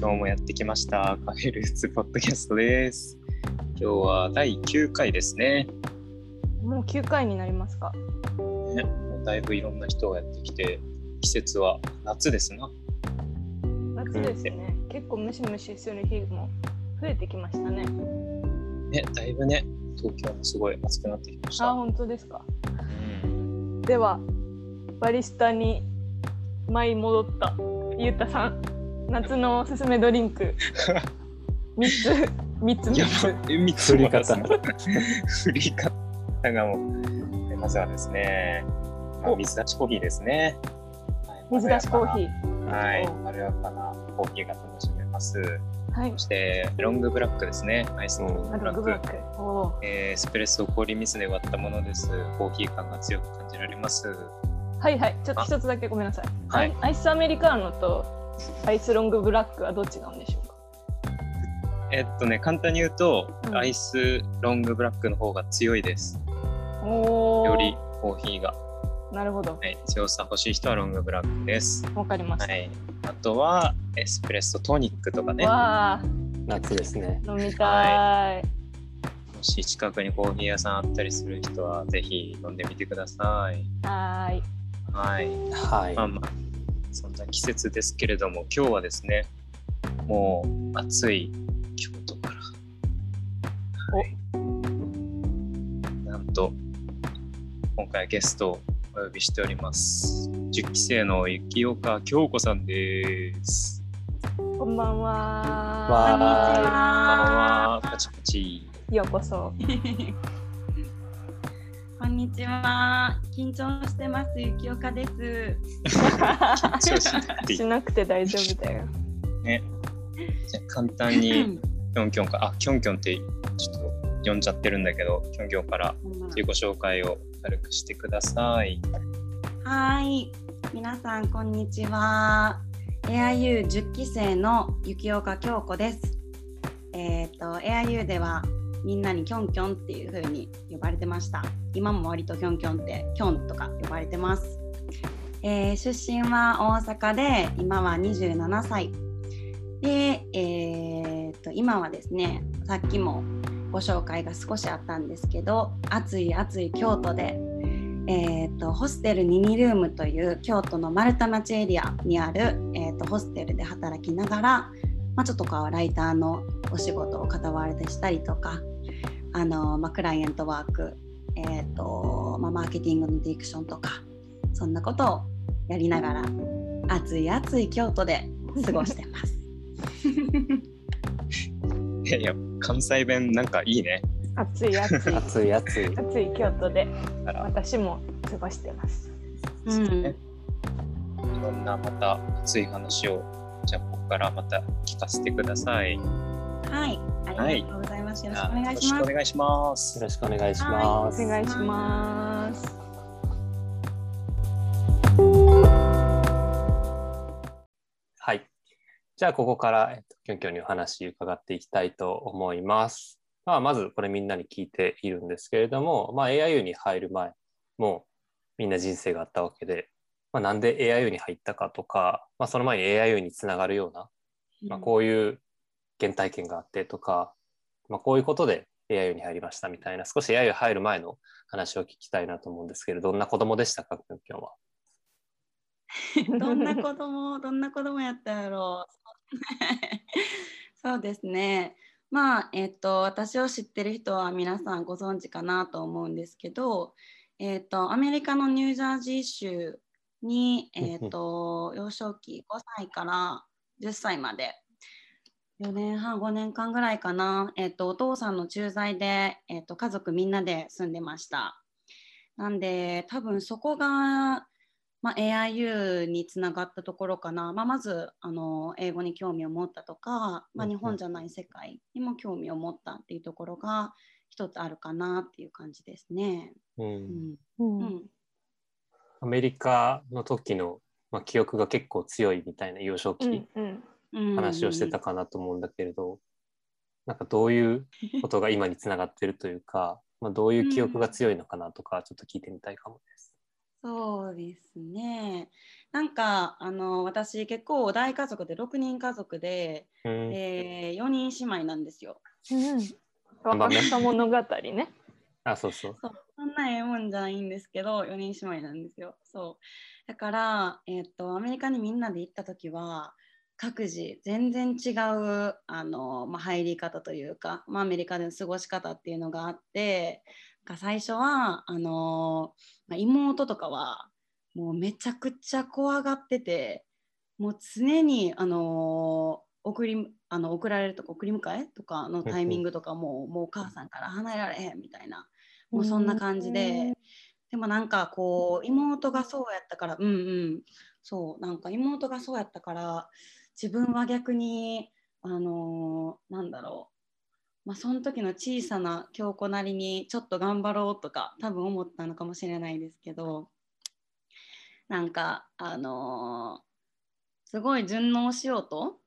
[0.00, 3.18] 今日もやってきましたカフェルーツポッドキャストです。
[3.78, 5.66] 今日は第9回ですね。
[6.64, 7.92] もう9回になりますか？
[8.74, 8.86] ね
[9.26, 10.80] だいぶいろんな人がやってきて、
[11.20, 12.70] 季節は夏ですな。
[13.94, 14.74] 夏ですね。
[14.88, 16.48] 結構ムシムシする日も
[17.02, 17.84] 増えてきましたね。
[17.84, 19.66] ね、だいぶね、
[19.98, 21.74] 東京もすごい暑くなってきましあ、た。
[21.74, 22.42] 本当ですか？
[23.24, 24.18] うん、では、
[24.98, 25.84] バリスタに
[26.70, 27.54] 舞い戻った
[27.98, 28.62] ゆうたさん、
[29.10, 30.54] 夏のおすすめドリンク
[31.76, 32.10] 3つ、
[32.62, 34.36] 3つや3ばい、3つ振り方
[35.26, 38.64] 振り方がもう、まずはですね、
[39.22, 40.56] まあ、お水出しコーヒーですね。
[41.50, 42.30] 水出しコーヒー。
[42.68, 42.70] ー。
[42.70, 45.40] はい、おまろやかなコーヒーが楽しめます。
[45.92, 46.18] はいそ。
[46.18, 47.86] して、ロングブラックですね。
[47.96, 49.16] アイスのロンあグブラック。
[49.84, 52.08] エスプレッソを氷水で割ったものです。
[52.38, 54.16] コーヒー感が強く感じられます。
[54.78, 55.16] はいはい。
[55.24, 56.24] ちょっと一つだけごめんなさい。
[56.48, 58.19] はいアイアイスアメリカーノと
[58.66, 60.54] アイスロングブラックはどっちなんでしょうか？
[61.92, 66.20] えっとね、簡単に言うと、うんアイスロングブラックの方が強いです。
[66.84, 68.54] よりコーヒーが。
[69.12, 69.58] なるほど。
[69.60, 71.84] はい、強さ欲しい人はロングブラックです。
[71.94, 72.52] わかりました。
[72.52, 72.70] はい。
[73.02, 75.44] あとは、エスプレッソトニックとかね。
[75.44, 76.02] もわあ、
[76.46, 77.20] 夏ですね。
[77.26, 78.44] 飲みたい。
[79.42, 83.64] し近くにコーヒー屋さんあったりする人は、ぜひ飲んでみてください。
[83.84, 84.42] はーい。
[84.92, 85.28] はい。
[85.50, 86.08] はいまあ。
[86.08, 86.30] まあ、
[86.92, 89.26] そんな季節ですけれども、今日はですね、
[90.06, 91.30] もう暑い
[91.76, 92.40] 京都から、
[93.96, 94.16] はい
[96.04, 96.52] なんと、
[97.76, 98.60] 今回はゲストを
[98.94, 100.28] お呼びしております。
[100.30, 103.82] 10期生の雪岡京子さんです。
[104.36, 105.86] こんばんは。
[105.88, 107.80] こんばんは。
[107.82, 108.68] パチパチ。
[108.90, 109.54] ようこそ。
[112.00, 113.20] こんにちは。
[113.30, 114.30] 緊張してます。
[114.40, 115.10] ゆきおかです。
[115.84, 118.86] 緊張しなくていいしなくて大丈夫だよ。
[119.42, 119.62] ね。
[120.48, 121.28] じゃあ簡単に、
[121.92, 125.94] キョンキョンから、あ、キョンキョンってちょっと呼んじゃってるんだけど、キョンキョンから
[126.28, 128.80] 自己紹介を軽くしてください。
[129.64, 130.32] はい。
[130.72, 132.62] 皆さん、こんにちは。
[133.02, 136.18] AIU10 期生のゆきおか京子です。
[136.94, 138.42] えっ、と、AIU では
[138.84, 141.42] みんなにキョンキョンっていう風に呼ばれてました。
[141.74, 144.58] 今も割とキョンキョンって、キョンとか呼ばれてます。
[145.42, 149.10] えー出身は大阪で、今は27歳。
[149.80, 153.24] で、えー、と今はですねさっきも
[153.72, 157.38] ご紹介が少しあったんですけど暑い暑い京都で、
[158.06, 162.40] えー、とホステルニニルームという京都の丸太町エリアにある、
[162.74, 164.42] えー、とホステルで働きながら、
[165.16, 166.42] まあ、ちょっとこうライターの
[166.72, 168.60] お仕事を傍らでしたりとか
[169.32, 170.96] あの、まあ、クライアントワーク、
[171.36, 174.02] えーとまあ、マーケティングのディクションとか
[174.52, 175.22] そんなことを
[175.68, 176.24] やりながら
[176.88, 178.28] 暑い暑い京都で
[178.64, 179.38] 過ごしてます。
[182.04, 184.02] いやいや、関西弁なんかいいね。
[184.34, 185.14] 暑い暑い。
[185.14, 185.86] 暑い暑い。
[185.96, 186.88] 暑い京都で
[187.24, 189.12] 私も過ごしてます。
[189.66, 190.14] うんね
[191.18, 193.22] いろんなまた熱い話を、
[193.66, 195.98] じゃあここからまた聞かせてください。
[196.68, 198.26] よはい、ありがとうございます。
[198.26, 199.14] よろしくお願いしますろしくお。
[199.14, 200.02] 願いしますよ。
[200.04, 201.22] ろしくお願いします。
[201.22, 202.80] お願いします。
[208.18, 208.46] はい。
[209.16, 213.20] じゃあ、ここから、えっと、きょんきょんにお話伺っていきたいと思います。
[213.46, 217.32] まあ、まず、これみんなに聞いているんですけれども、まあ、AIU に入る前
[217.78, 218.04] も
[218.58, 219.88] みんな人生があったわけで、
[220.32, 224.08] まあ、なんで AIU に入ったかとか、まあ、その前に AIU につながるような、
[224.68, 225.40] まあ、こういう
[226.00, 227.34] 原体験があってとか、
[227.88, 231.18] まあ、こういうことで AIU に入りましたみたいな、少し AIU 入る前の
[231.48, 234.52] 話を聞きたいなと思うんですけど、どんな子供でしたか、きょんきょんは。
[236.38, 239.36] どんな子供、 どんな子供やったやろう？
[240.82, 241.76] そうですね。
[242.10, 246.94] まあ、えっと、私を知ってる人は皆さんご存知かなと思うんですけど、
[247.38, 249.80] えっと、アメリカのニュージャージー州
[250.22, 253.44] に、えっと、幼少期5歳から
[253.80, 254.54] 10歳まで、
[255.60, 261.62] 4年半、5年間ぐらいかな、えっと、お父さんの駐在で、えっと、家族みんなで住んでました。
[262.38, 264.46] なんで、多分そこが、
[265.02, 273.92] まあ、AIU につながったところかな、まあ、まずあの英語に興味を持ったとか、まあ、日本じゃない世界にも興味を持ったっていうところが
[274.30, 276.54] 一つあるかなっていう感じですね。
[276.78, 276.86] うん。
[276.86, 277.36] うん。
[277.58, 277.78] うん。
[277.78, 278.02] うん。
[279.20, 280.80] アメリカの時の、
[281.10, 286.18] まあ、記憶が結構強いみたいな幼少期、うんうんうん話をしてたかなと思うんだけれど、
[287.06, 287.86] なんかどういう
[288.22, 293.34] ことが今につながってるというか、 まあ、どういう記憶が強いのかなとかちょっと聞いてみたいかもです。
[293.82, 295.50] そうですね。
[295.92, 302.20] なんかあの私結構大家族で6人家族で、うんえー、4人姉妹なんですよ。
[302.50, 302.80] うん。
[303.42, 304.92] 若草物語ね。
[305.44, 305.96] あ、そうそう。
[306.02, 309.16] そうそんなええもんじゃないんですけど4人姉妹なんですよ。
[309.22, 313.14] そうだから、えっとアメリカにみんなで行った時は
[313.62, 320.22] 各自全然違うあの、まあ、入り方というか、まあ、アメリカでの過ごし方っていうのがあって
[320.64, 322.54] が最初はあの、
[322.88, 324.08] まあ、妹とかは
[324.54, 326.86] もうめちゃくちゃ怖がってて
[327.36, 335.26] もう常にあの送りあの送られるとか送り迎えとかのタイミングとかも、もうお母さんから離れられへんみたいな
[335.70, 336.94] もうそんな感じで、
[337.50, 340.60] でもなんかこう妹がそうやったからうんうん
[341.02, 343.08] そうなんか妹がそうやったから
[343.60, 344.90] 自分は逆に
[345.22, 346.88] あのーなんだろ
[347.66, 353.48] うまあその時の小さな京子なりにちょっと頑張ろうとか多分思ったのかもしれないですけど
[354.88, 356.70] なんかあのー
[357.50, 358.98] すごい順応しようと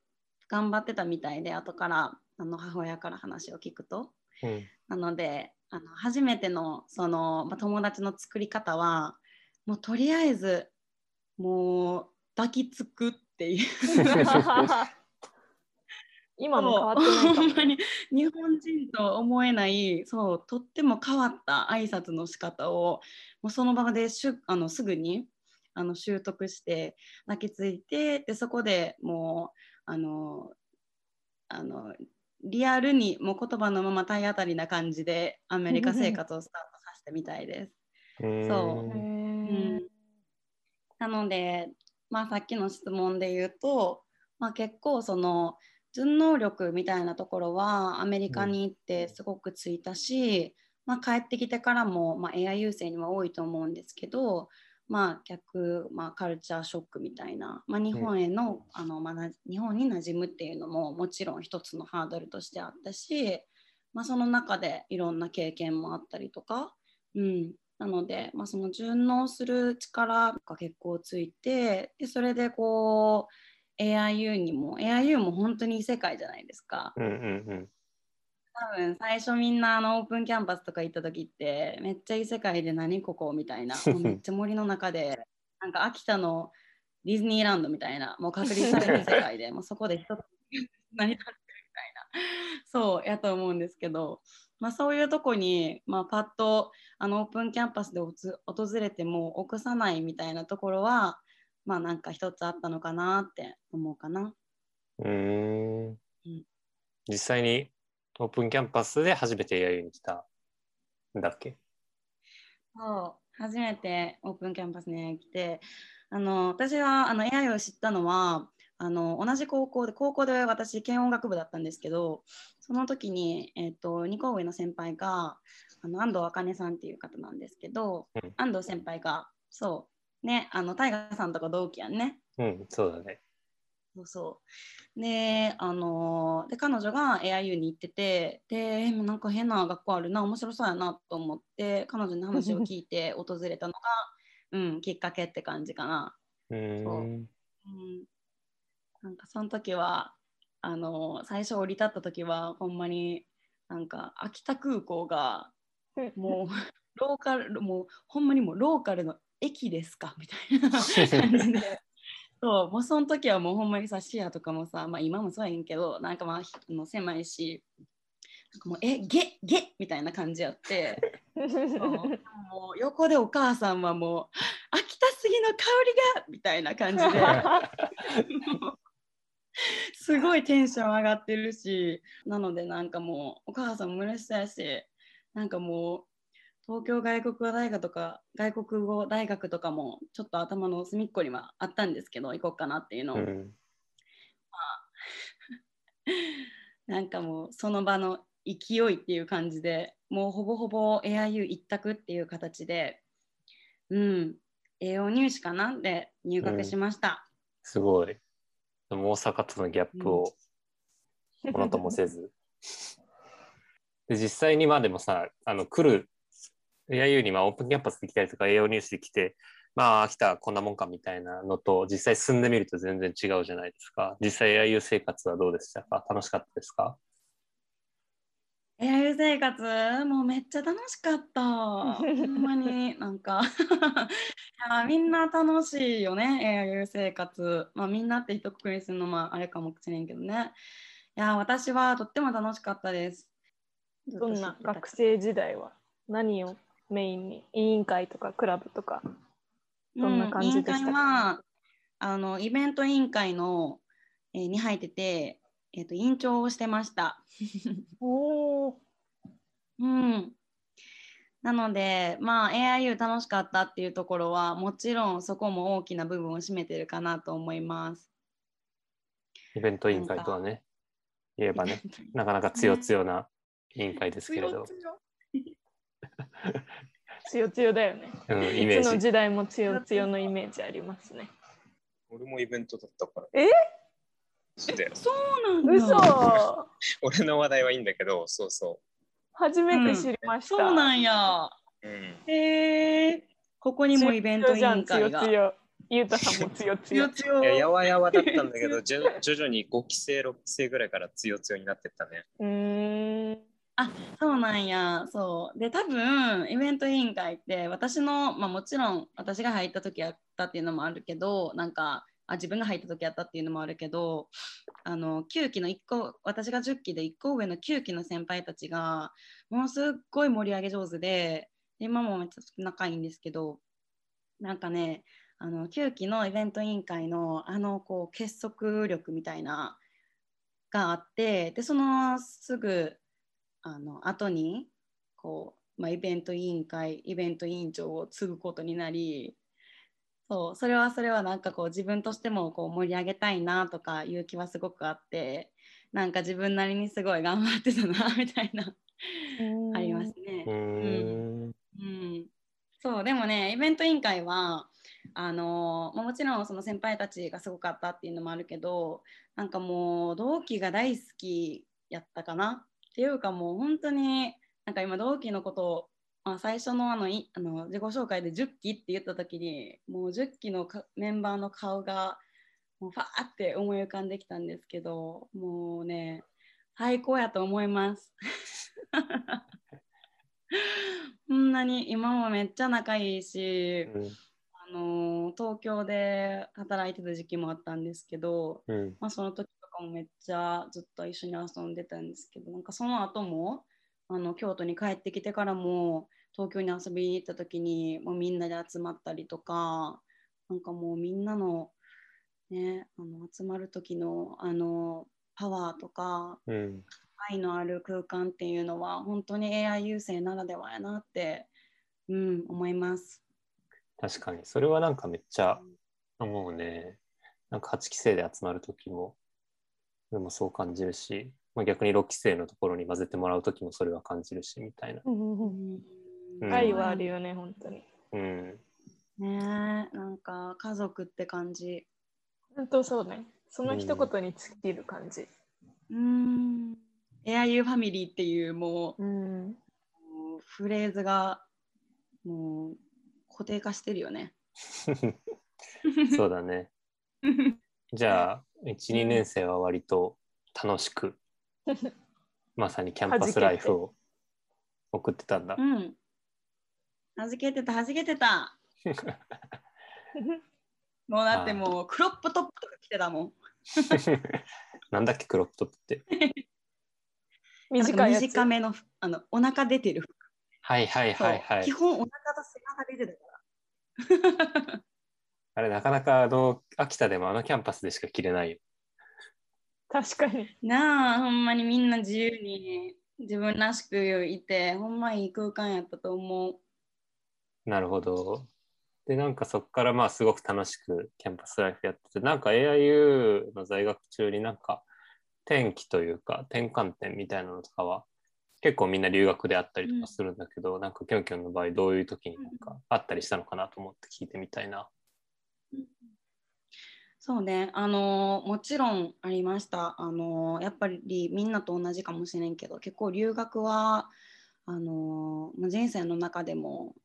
[0.50, 4.11] 頑張ってたみたいで後からあの母親から話を聞くと
[4.44, 4.63] うん。
[4.89, 9.15] なのであの初めてのその、まあ、友達の作り方は
[9.65, 10.69] もうとりあえず
[11.38, 13.13] もう抱きつく
[13.44, 13.68] っていう。
[16.38, 17.78] 今も変わってないかもほんまに
[18.12, 23.01] 日本人と思えないそうとっても変わった挨拶の仕方を
[23.42, 25.28] もうその場でしゅあのすぐに
[25.75, 26.95] あの習得して
[27.28, 29.51] 抱きついてでそこでも
[29.88, 30.50] うあの
[31.50, 31.94] あの
[32.44, 37.72] リアルにもう言葉のまま体当たりな感じでアメリカ生活をスタートさせてみたいです。
[38.19, 38.98] そう。
[38.98, 39.88] うん。
[41.00, 41.69] なので、
[42.13, 44.04] まあ、さっきの質問で言うと、
[44.38, 45.56] まあ、結構その
[45.95, 50.56] 順応力みたいなところはアメリカに行ってすごくついたし、
[50.86, 54.50] まあ、帰ってきてからも、まあ、AI 優勢には多いと思うんですけど、
[54.88, 63.39] まあ、逆、まあ、カルチャーショックみたいな、まあ、日本への,、あのまあ、な日本に馴染むっていうのももちろん一つのハードルとしてあったし、
[63.92, 66.75] まあ、その中でいろんな経験もあったりとか、
[67.16, 73.27] うん、なので、まあ、その順応する力が結構ついてでそれでこ
[73.79, 76.93] う AIU にも AIU も本当に異世界じゃないですか。
[76.95, 77.69] うんうん
[78.55, 85.19] 多分最初みんなあのオープンキャンパスとか行った時ってめっちゃ異世界で何ここみたいな もうめっちゃ森の中で
[85.59, 86.51] なんか秋田の
[87.03, 90.07] ディズニーランドみたいなもう確立された世界で もうそこで一つ
[90.93, 94.21] 成り立ってるみたいなそうやと思うんですけど、
[94.59, 96.71] まあ、そういうとこに、まあ、パッと
[97.03, 101.19] あのオープンキャンパスでおつ訪れても臆さないみたいなところは
[101.65, 104.33] まあなんか一つあったのかなって思うかな。
[105.00, 105.05] うん。
[105.05, 106.44] うーんうん
[107.09, 107.69] 実際に
[108.21, 110.25] オープンキャンパスで初めて AIU に来た
[111.17, 111.57] んだっけ？
[112.73, 115.59] そう初めてオープンキャンパスに来て
[116.09, 118.47] あの私はあの AI を知ったのは
[118.77, 122.23] あの同じ高校で高校で私軽音楽部だったんですけど
[122.61, 125.38] その時に、えっと2個上の先輩が
[125.83, 129.89] あの安藤茜さんっていう方なんですけど、うん安藤先輩がそ
[130.24, 133.19] うねあの大河さんとか同期やんねうん、そうだね。
[133.95, 134.41] そうそ
[134.97, 135.00] う。
[135.01, 143.80] で、あのーで、彼女が AIU に行ってて、で、えなんか変な学校あるな、面白そうやなと思って、彼女の話を聞いて 訪れたのが、
[144.51, 146.15] うん、きっかけって感じかな。
[146.50, 147.30] うーん。
[147.66, 148.06] うん。
[149.04, 150.16] なんかその時は、
[150.61, 153.28] あのー最初降り立った時は、ほんまに
[153.68, 155.52] なんか秋田空港が、
[156.16, 160.16] もう、ローカル、もう、ほんまにもうローカルの駅ですか？
[160.18, 161.81] みたいな感じで。
[162.42, 167.64] そう、もうその時はもうほんまにさ、視野とかもさ、まあ今もそうやんけど、なんかまあひあの狭いし、
[168.54, 171.00] なんかもう、え、ゲゲみたいな感じやって、
[171.35, 174.38] もう横でお母さんはもう、
[174.71, 176.26] 秋田杉の香りが！
[176.30, 177.09] みたいな感じで、
[179.94, 184.85] すごいテンション上がってるし、なのでなんかもう、お母さんも嬉しそうやし、
[185.33, 186.04] なんかもう、
[186.66, 193.52] 東京外国語大学とか外国語大学とかもちょっと頭の隅っこにはあったんですけど行こうかなっていうのを、うん。
[196.87, 203.02] なんかもうその場の勢いっていう感じでもうほぼほぼ AIU 一択っていう形で
[203.90, 204.37] うん。
[204.80, 207.30] 栄養入試かなで入学しました、
[207.61, 208.18] すごい。
[208.90, 210.33] でも大阪とのギャップを
[211.44, 212.31] ものともせず。
[214.13, 216.09] で実際にまあでもさ、あの来る
[216.91, 219.35] AIU にまあオープンキャンパスで来たりとか栄養入試で来て、
[219.75, 224.17] まあ来たこんなもんかみたいなのと実際住んでみると全然違うじゃないですか。
[224.21, 226.05] 実際 AIU 生活はどうでしたか？
[226.09, 226.97] 楽しかったですか
[228.79, 230.05] ？AIU 生活？
[230.05, 231.41] もうめっちゃ楽しかった。
[231.41, 233.41] ほんまになんか
[234.67, 237.71] いやみんな楽しいよね AIU 生活。
[237.73, 240.51] まあみんなって一括りするのもあれかもしれんけどね。
[241.15, 243.32] いや私はとっても楽しかったです。
[244.07, 245.72] どんな学生時代は
[246.07, 246.56] 何を
[246.90, 249.02] メインに委員会とかクラブとか
[249.95, 250.80] どんな感じでしたか？
[250.80, 251.42] うん委員会は
[252.00, 253.80] あのイベント委員会の、
[254.33, 255.40] えーに入ってて、
[255.72, 257.24] えー、と委員長をしてました。
[258.02, 258.81] おお
[259.80, 260.33] うん、
[261.42, 268.12] なので、まあ、AIU 楽しかったっていうところはもちろんそこも大きな部分を占めてるかなと思います。
[269.56, 270.64] イベント委員会とはね、
[271.38, 271.81] 言えばね、
[272.14, 273.28] なかなか強強な
[273.75, 274.65] 委員会ですけれど、
[277.30, 278.99] つよつよだよねうん、イメいつのージ。
[278.99, 281.30] 時代もつよつよのイメージありますね
[282.09, 283.42] 俺もイベントだったから。
[283.42, 283.49] え？
[284.56, 284.71] そ
[285.11, 286.68] うなん嘘だ。
[287.01, 288.80] 俺の話題はいいんだけど、そうそ
[289.33, 291.49] 初めて知りました、そうなんや。
[291.81, 291.87] う。
[291.87, 292.23] うん。
[292.27, 293.23] へえ。
[293.59, 295.31] ここにもイベント委員会がつよつ。
[295.31, 295.56] よ
[295.89, 302.25] ゆうたさんもつよつよ強強いややわやわだったんだけど、 じゅ徐々に5期生、6期生ぐらいから強強になってったね。
[302.39, 302.47] うー
[304.19, 305.06] そうなんや。
[305.11, 305.59] そう。
[305.59, 314.30] で、多分イベント委員会って私の、まあもちろん私が入った時やったっていうのもあるけど、なんか、あ自分が入った時やったっていうのもあるけど、
[314.85, 319.11] あの9期の1個、私が10期で1個上の9期の先輩たちが、
[319.49, 321.49] ものすっごい盛り上げ上手で、
[321.80, 323.59] で今もめっちゃ仲いいんですけど、
[324.40, 325.04] なんかね、
[325.40, 329.78] あの9期のイベント委員会のあのこう結束力みたいな
[330.71, 332.97] があってでそのすぐ
[333.63, 334.67] あの後に
[335.15, 339.35] こう、まあ、イベント委員会イベント委員長を継ぐことになり
[340.29, 345.51] そうそれはそれはなんかこう自分としてもこう盛り上げたいなとかいう気はすごくあって
[345.91, 348.75] なんか自分なりにすごい頑張ってたなみたいな
[349.75, 350.49] ありますねう。
[350.49, 351.51] ーん。
[351.79, 352.25] うん、
[352.81, 354.67] そうでもねイベント委員会は
[355.13, 359.03] あのまあもちろんその先輩たちがすごかったっていうのもあるけど
[359.35, 364.35] なんかもう同期が大好きやったかなっていうかもう本当に
[364.66, 365.88] なんか今同期のことを、
[366.23, 372.19] まあ、最初のあのいあの自己紹介で10期って言った時にもう10期のかメンバーの顔が
[372.80, 376.23] もうファーって思い浮かんできたんですけどもうね
[376.78, 378.14] 最高やと思います。
[381.28, 384.06] こんなに今もめっちゃ仲いいし、うんあ
[384.71, 389.50] のー東京で働いてた時期もあったんですけど、うんまあ、その時
[389.83, 393.63] もめっちゃずっと一緒に遊んでたんですけどなんかその後も
[394.07, 400.02] あの京都に帰ってきてからも東京に遊びに行った時にもうみんなで集まったりとか
[400.49, 401.71] なんかもうみんなの,、
[402.49, 406.83] ね、あの集まる時のあのパワーとかうん。
[407.30, 411.47] 愛のある空間っていうのは本当に AI 優勢ならではやなって、
[412.09, 413.23] うん、思います。
[413.97, 414.40] 確かに。
[414.44, 415.59] それはなんかめっちゃ
[416.19, 416.97] 思うね。
[417.49, 419.16] なんか8期生で集まるときも、
[420.13, 425.01] でもそう感じるし、まあ、逆に6期生のところに混ぜてもらうときもそれは感じるし、みたいな。
[425.03, 425.79] うんうん
[426.51, 428.59] 愛はあるよね本当にうん。
[429.19, 431.85] ねえなんか家族って感じ。
[432.55, 435.27] 本当そうねその一言に尽きる感じ
[435.89, 436.77] うん
[437.25, 439.55] AIU ファミリーっていうもうんう
[440.11, 441.41] もうフレーズが
[442.25, 442.75] もう
[443.29, 444.33] 固定化してるよね。
[446.15, 446.69] そうだね。
[447.93, 450.17] じゃあ、1、2年生は割と
[450.63, 451.17] 楽しく、
[452.55, 453.93] まさにキャンパスライフを
[454.91, 455.61] 送ってたんだう。
[455.61, 455.95] ん。
[457.15, 458.57] はじけてたはじけてた。
[461.07, 463.33] もうだってもうクロップトップとか着てたもん。
[464.91, 466.03] なんだっけ、クロップトップって。
[467.69, 470.13] 短いやつ短めのあのお腹出てる服。
[470.61, 471.71] はいはいはいはい基。
[471.71, 473.25] 本お腹と背中出てるか
[474.75, 474.83] ら。
[475.56, 478.57] あれ、なかなかあの、秋田でもあのキャンパスでしか着れないよ。
[479.90, 486.56] 確かになあほんまにみんな自由に自分らしくいてほんまいい空間やったと思う。
[487.66, 488.48] なるほど。
[489.06, 494.83] で、なんかそこからまあすごく楽しくキャンパスライフやってて、なんか AIU の在学中になんか
[495.45, 498.06] 転機というか転換点みたいなのとかは
[498.62, 504.88] 結構みんな留学であったりとかするんだけど、なんかキョンキョンの場合どういう時になんかあったりしたのかなと思って聞いてみたいな。
[507.25, 509.95] そうね、あのもちろんありました。
[509.97, 514.10] あのやっぱりみんなと同じかもしれんけど、結構留学は
[514.65, 516.95] あのまあ人生の中でも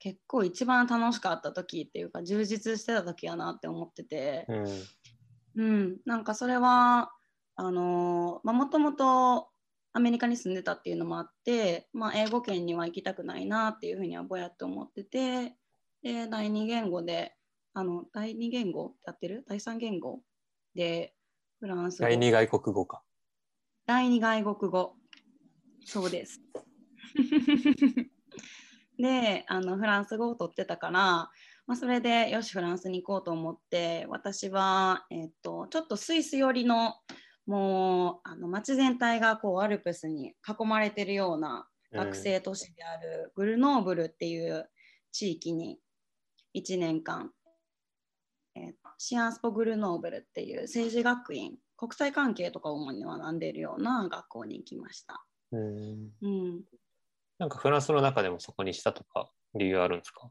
[0.00, 5.64] 結構一番楽しかった時っていうか充実してた時やなって思ってて、うん。
[5.64, 7.12] うん、なんかそれは
[7.54, 9.48] あのまあもともと
[9.92, 15.54] アメリカに住んでたっていうのもあって、まあ、英語圏には行きたくないなっていうふうにはぼやっと思ってて
[16.02, 17.36] で第二言語で
[17.74, 19.44] あの第二言語やってる？
[19.48, 20.20] 第三言語
[20.74, 21.14] で
[21.60, 22.04] フランス語。
[22.04, 23.02] 第二外国語か。
[23.86, 24.94] 第二外国語。
[25.84, 26.40] そうです。
[28.98, 31.30] であのフランス語を取ってたから、ま
[31.68, 36.94] あ、それでよしフランスに行こうと思って私は、えっとちょっとスイス寄りの
[37.46, 44.70] もうあの街全体がこうアルプスに囲まれてるような学生都市であるグルノーブルっていう
[45.10, 45.78] 地域に
[46.54, 47.32] 1年間、
[48.54, 55.24] えーシアンスポグルノーブルっていう政治学院国際関係とかを主に学んでいるような学校に行きました。
[55.50, 56.60] うんうん、
[57.38, 60.30] なんかフランスの中でもそこにしたとか理由あるんですか？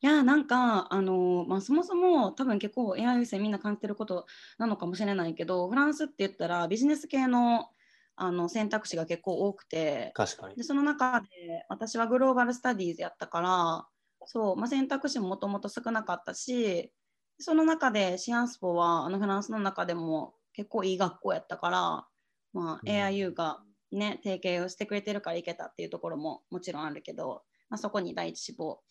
[0.00, 4.26] いやなんかあの、まあ、そもそも多分結構 AI 優先みんな感じてること
[4.58, 7.70] なのかもしれないけどフランスって言ったらビジネス系の
[8.14, 10.62] あの選択肢が結構多くて確かにで。
[10.62, 11.26] その中で
[11.68, 13.86] 私はグローバルスタディーズやったから
[14.26, 16.92] そう、まあ、選択肢ももともと少なかったし
[17.38, 21.80] その中でシアンスポはあのフランスの中でも結構いい学校やったから、
[22.52, 22.88] まあ、うん。
[22.88, 23.60] AIU が
[23.92, 28.82] ね提携をしてくれてるから行けたっていうところももちろんあるけど、まあ、そこに第一志望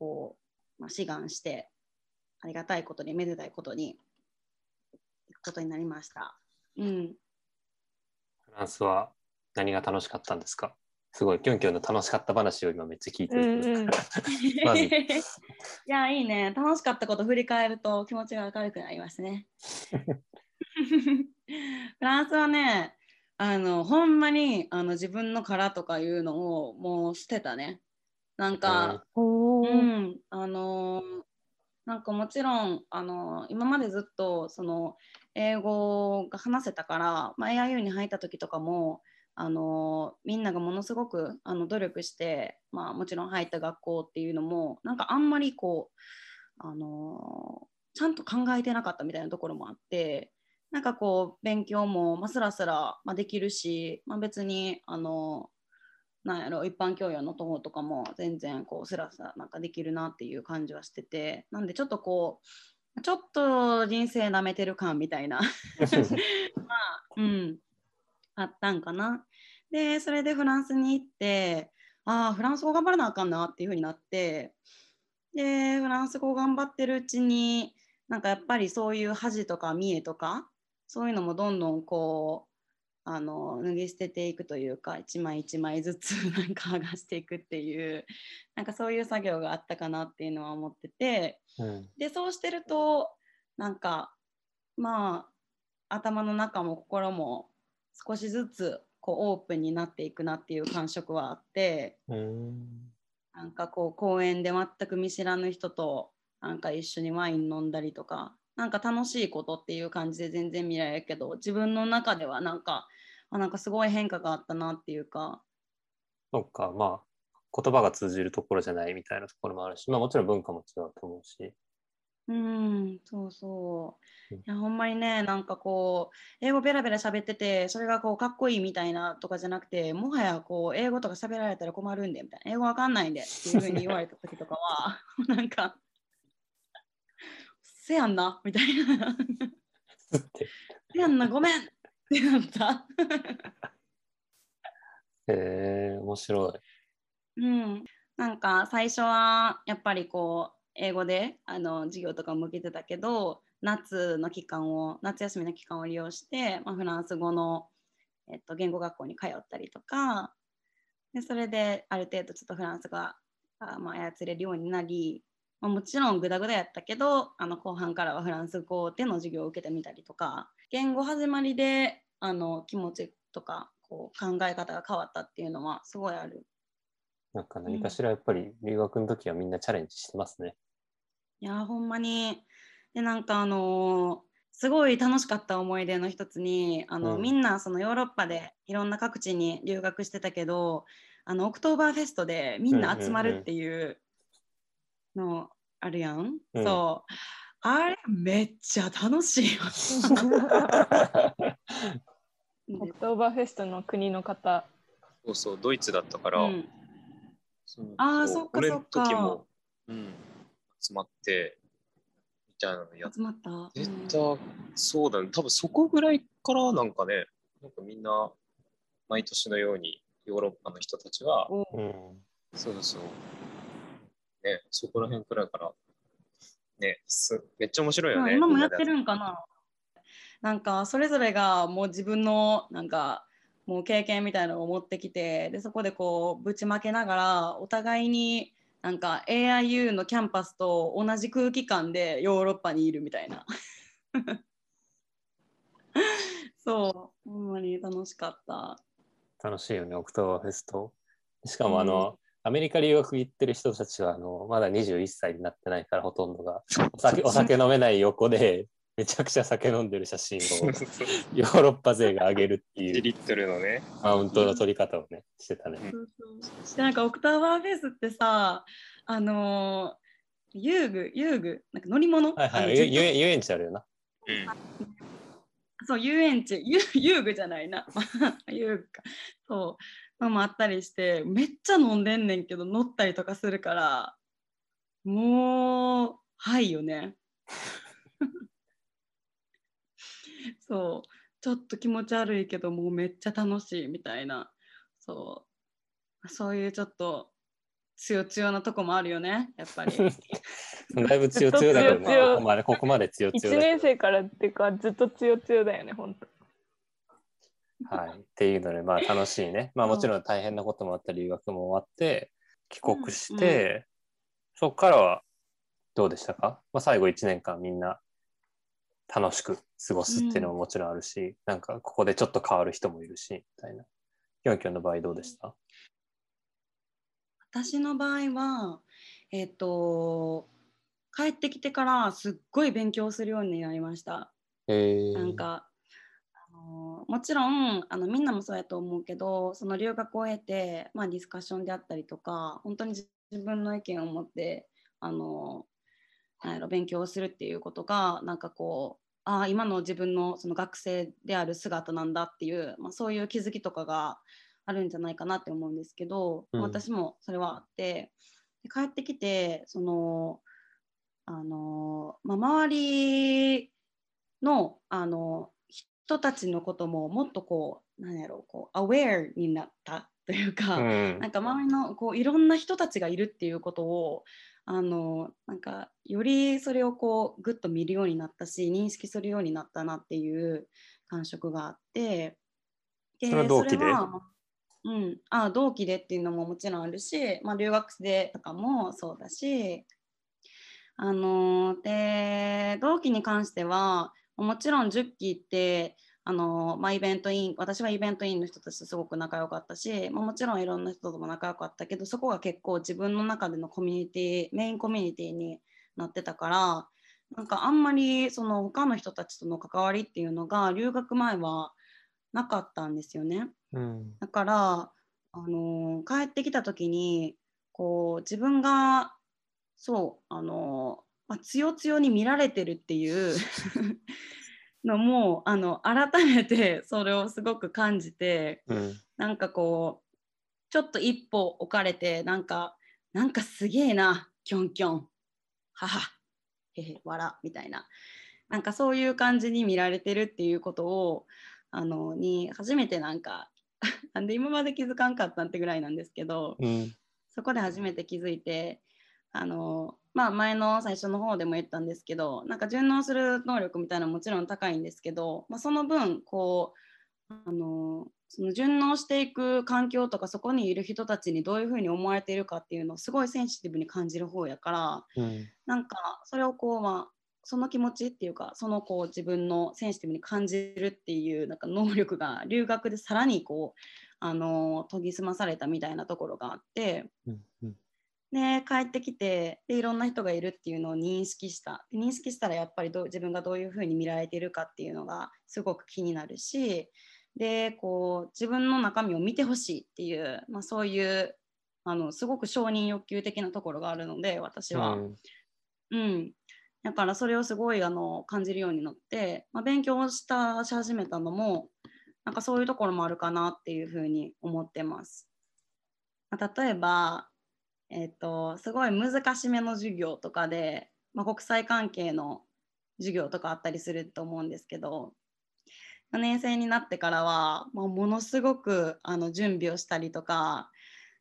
[0.00, 0.36] を、
[0.78, 1.68] まあ、志願して
[2.40, 3.96] ありがたいことにめでたいことに
[5.28, 6.36] 行くことになりました。
[6.76, 7.14] うん。
[8.40, 9.12] フランスは
[9.54, 10.74] 何が楽しかったんですか？
[11.12, 13.98] すごい、キョンキョンの楽しかった話を今めっちゃ聞いてるんですから。
[14.72, 14.90] まず い
[15.86, 16.54] や、いいね。
[16.56, 19.46] 楽しかったこと振り返ると気持ちが明るくなりますね。
[20.74, 21.34] フ
[22.00, 22.96] ランスはね、
[23.36, 27.82] あの、ほんまにあの自分の殻とかいうのをもう捨てたね。
[28.38, 31.22] なんか、うん、あのー
[31.84, 34.96] なんかもちろん、あのー今までずっとその
[35.34, 39.02] 英語が話せたから、まあ、AIU に入った時とかも、
[39.34, 50.32] あのーみんながものすごくあの努力して、まあ、もちろん入った学校っていうのもなんかあんまりこう、あのーちゃんと考えてなかったみたいなところもあって
[50.70, 55.50] なんかこう勉強も、まあ、スラスラ、まあ、できるし、まあ、別にあの
[56.24, 62.40] なんやろ一般教養の方とかも全然こうスラスラなんかできるなっていう感じはしててなんでちょっとこ
[62.96, 65.40] うちょっと人生なめてる感みたいな。
[66.56, 67.58] まあうん
[68.34, 69.24] あったんかな。
[69.70, 71.70] でそれでフランスに行って
[72.04, 74.52] ああフランス語頑張らなあかんなっていう風になって
[75.34, 77.74] でフランス語頑張ってるうちに
[78.08, 80.46] なんかやっぱりそういう恥とか見栄とか
[80.86, 82.52] そういうのもどんどんこう
[83.04, 88.04] あの脱ぎ捨てていくというか一枚一枚ずつ なんか剥がしていくっていう
[88.54, 91.90] なんかそういう作業があったかなっていうのは思っててうん。
[91.96, 93.10] でそうしてると
[93.56, 94.14] なんか
[94.76, 95.26] ま
[95.88, 97.51] あ頭の中も心も
[97.94, 102.68] 少しずつこうオープンになっていくなっていう感触はあってうん
[103.34, 112.86] なんかこう公園で全く見知らぬ人となんか一緒にワイン飲んだりとかなんか楽しいことっていう感じで全然見られるけど自分の中ではなんか
[113.30, 115.42] あなんかすごい変化があったなっていうか
[116.32, 121.52] そっか、まあ、言葉が通じるところじゃないみたいなところもあるし、まあもちろん文化も違うと思うし。
[122.28, 123.96] うんそうそ
[124.30, 135.76] ううんいやほんまにねなんかこう英語ベラベラ喋っててそれがこうかっこいいみたいなとかじゃなくてもはやこう英語とか喋られたら困るんでみたいな英語わかんないんでっていうふうに言われた時とかは なんか
[137.62, 139.16] せやんなみたいな。
[140.92, 141.64] せやんなごめんっ
[142.08, 142.86] てなった。
[145.26, 146.52] へえ面白い。
[147.42, 147.84] うん、
[148.16, 157.66] なんか最初はやっぱりこう英語であの授業とかも受けてたけど夏の期間を夏休みの期間を利用して、まあ、フランス語の、
[158.32, 160.32] えっと、言語学校に通ったりとか
[161.14, 163.16] でそれである程度ちょっとフランス語が
[163.60, 165.22] あまあ操れるようになり、
[165.60, 176.46] まあ、もちろんグダグダやったけどあの後半からはフランス語での授業を受けてみたりとか言語始まりであの気持ちとかこう考え方が変わったっていうのはすごいある。
[177.34, 180.54] なんか何かしらやっぱり留学の時はみんなチャレンジしてますね。
[181.42, 182.40] いやーほんまに。
[182.94, 187.22] でなんかあのーすごい楽しかった思い出の一つにあの、うん。
[187.22, 190.84] みんなそのヨーロッパでいろんな各地に留学してたけど
[191.24, 193.98] あのオクトーバーフェストでみんな集まるっていう
[195.16, 195.48] の
[195.80, 196.64] あるやん、うん。
[196.64, 197.12] そう。
[197.62, 199.62] あれめっちゃ楽しいよ
[202.78, 204.64] オクトーバーフェストの国の方。
[205.24, 206.68] そうそう、ドイツだったから、うん。
[207.96, 209.04] あーそっかそっか。
[209.04, 209.46] 時も、
[209.88, 210.14] うん、
[210.82, 211.58] 集まって、
[212.48, 213.70] みたいなのやっ集まった、うん
[214.74, 217.26] そうだね、多分そこぐらいからなんかね、
[217.62, 218.32] なんかみんな
[219.08, 221.92] 毎年のようにヨーロッパの人たちは、おうん。
[222.54, 223.02] そうそう。
[224.44, 225.72] ね、そこら辺くらいから、
[226.80, 228.36] ね、すめっちゃ面白いよまあね。
[228.36, 229.44] 今もやってるんかな
[230.40, 233.24] なんかそれぞれがもう自分のなんか
[233.64, 243.46] もう経験みたいなのを持ってきてでそこでこうぶちまけながらお互いになんか AIU のキャンパスと同じ空気感でヨーロッパにいるみたいな。
[246.58, 248.82] そうほんまに楽しかった。
[249.42, 250.92] 楽しいよね、オクトーバーフェスト。
[251.44, 258.68] しかも、あの、アメリカ留学行ってる人たちは、あの、まだ21歳になってないから、ほとんどが、お酒お酒飲めない横で、
[259.02, 260.66] めちゃくちゃ酒飲んでる写真を
[261.34, 263.00] ヨーロッパ勢が上げるって1いう。
[263.00, 263.82] リットルのね。
[264.00, 265.78] マウントの取り方をね、してたね。
[265.90, 266.08] そう
[266.62, 266.92] そうでなん。
[266.92, 268.64] かオクターバーフェスってさ
[269.06, 270.02] あのー
[270.54, 271.82] 遊具遊具なん。
[271.82, 273.84] か乗り物、はいはい、あのゆゆ遊園地あるよな。
[274.28, 274.46] うん。
[275.86, 277.84] そう遊園地遊遊具じゃないな
[278.46, 279.02] 遊具か
[279.48, 279.78] そ
[280.20, 282.04] うのもあったりしてめっちゃ飲ん。
[282.04, 282.28] でん。
[282.28, 282.46] ねん。
[282.46, 284.16] けど乗ったりとかするから
[285.04, 287.16] もうはいよね
[290.60, 291.08] そう。
[291.40, 294.52] ちょっと気持ち悪いけどもうめっちゃ楽しいみたいな。
[294.98, 295.46] そ
[296.24, 296.28] う。
[296.28, 297.30] そういうちょっと
[297.96, 299.92] 強強なとこもあるよねやっぱり。
[301.08, 306.26] だいぶ強強だけどね、ここまでここまで強強1だけ年生からっていうかずっと強強だよね本当。
[306.26, 307.96] ど。
[307.96, 308.20] はい。
[308.20, 309.72] っていうので、まあ楽しいね。
[309.74, 312.30] まあもちろん大変なこともあったり、留学も終わって、
[312.68, 313.86] 帰国して、
[314.54, 315.22] そこからは
[315.94, 318.00] どうでしたか、まあ、最後1年間みんな
[319.14, 323.84] 楽しく過ごすっていうのももちろんあるし、なんかここでちょっと変わる人もいるし、みたいな。
[324.42, 325.54] キョンキョンの場合どうでした？
[327.52, 328.80] 私の場合は
[329.30, 330.48] えっ、と
[331.14, 334.32] 帰ってきてからすっごい勉強するようになりました。
[334.66, 335.68] えなんか
[336.32, 344.68] あのもちろんあのみんなもそうやと思うけどその留学を経て、まあ、ディスカッションであったりとか本当に自自分の意見を持って
[345.00, 345.64] あの
[346.44, 354.18] なんやろ勉強をするっていうことがなんかこうああ今の自分のその学生である姿なんだっていう、まあ、そういう気づきとかが
[354.66, 356.62] あるんじゃないかなって思うんですけど、うん。
[356.62, 358.12] 私もそれはあって
[358.62, 360.40] で帰ってきてその
[361.26, 363.72] あの、まあ、周り
[364.42, 371.18] のあの人たちのことももっとこう何やろうこうアウェアになったというか、うん。
[371.20, 374.24] なんか周りのこういろんな人たちがいるっていうことを
[374.64, 380.68] あのなんかよりそれをこうぐっと見るようになったし認識するようになったなっていう
[381.08, 382.36] 感触があって
[383.20, 383.84] でそれは同期で？
[384.84, 389.84] うん、あ同期でっていうのももちろんあるし、まあ、留学生とかもそうだし
[390.96, 405.58] あので同期に関してはもちろん10期ってあのまあ、イベントイン私はイベントインの人たちとすごく仲良かったし、まあ、もちろんいろんな人とも仲良かったけどそこが結構自分の中でのコミュニティメインコミュニティに
[405.96, 406.86] なってたから
[407.36, 411.72] なんかあんまりその他の人たちとの関わりっていうのが留学前は
[412.32, 413.48] なかったんですよね。
[413.72, 414.90] うんだから、
[415.32, 417.36] あのー帰ってきた時に
[417.72, 419.14] こう自分が
[419.76, 423.34] そう、あのーまあ、強強に見られてるっていう
[424.84, 428.94] のもあの改めてそれをすごく感じてうん。
[429.16, 430.16] なんかこう
[430.70, 432.76] ちょっと一歩置かれてなんか
[433.12, 435.08] なんかすげえなキョンキョン。
[435.74, 436.12] はは。
[436.74, 437.86] へへ笑みたいな。
[438.48, 441.26] なんかそういう感じに見られてるっていうことを
[441.70, 443.50] あのに初めてなんか
[444.12, 446.92] なんで今まで気づかんかったんってぐらいなんですけどうん。
[447.30, 448.82] そこで初めて気づいて
[449.32, 456.74] あのまあ前の最初の方でも言ったんですけどなんか順応する能力みたいなのももちろん高いんですけど、まあ、その分こ
[457.30, 465.48] うあのその順応していく環境とかそこにいる人たちにどういうふうに思われているかっていうのをすごいセンシティブに感じる方やからうん。
[465.66, 467.12] なんかそれをこうまあ
[467.44, 473.80] その気持ちっていうかそのこう自分のセンシティブに感じるっていうなんか能力が留学でさらにこう
[474.20, 477.74] あの研ぎ澄まされたみたいなところがあってうんうん
[478.32, 486.88] で帰ってきてでいろんな人がいるっていうのを認識したで認識したらやっぱりどう自分がどういうふうに見られているかっていうのがすごく気になるし
[487.36, 491.36] でこう自分の中身を見てほしいっていう、まあ、そういう
[491.84, 494.94] あのすごく承認欲求的なところがあるので私は。
[494.94, 495.16] うん
[495.90, 496.32] うん、
[496.82, 501.68] だからそれをすごいあの感じるようになって、まあ、勉強したし始めたのも
[502.24, 505.28] なんかそういうところもあるかなっていうふうに思ってます。
[506.30, 507.28] まあ、例えば、
[507.92, 512.42] えっとすごい難しめの授業とかで、まあ、国際関係の
[512.98, 515.12] 授業とかあったりすると思うんですけど
[516.14, 520.70] 4年生になってからは、まあ、ものすごくあの準備をしたりとか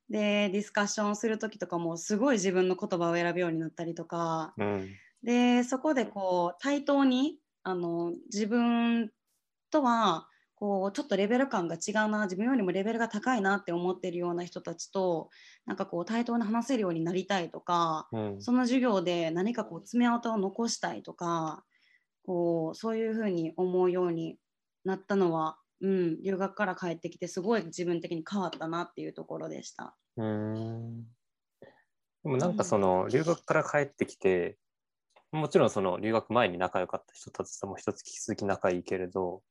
[0.09, 4.89] でディスカッションする時とかもすごい自分の言葉を選ぶようになったりとか、うん、
[5.23, 9.11] でそこでこう対等にあの自分
[9.71, 10.27] とは
[10.61, 15.31] こうちょっとレベル感が違うな自分よりもレベルが高いなって思ってるような人たちと
[15.65, 21.63] なんかこう対等に話せるようになりたいとか、うん、その授業で何かこう爪痕を残したいとか
[22.23, 24.37] こうそういうふうに思うように
[24.85, 29.95] なったのは、うん、留学から帰ってきてすごい自分的に変わったなっていうところでした。
[30.17, 31.05] うん。
[32.23, 34.59] でもなんかその留学から帰ってきて、
[35.31, 39.41] もちろんその留学前に仲良かった人たちとも一つ引き続き仲いいけれど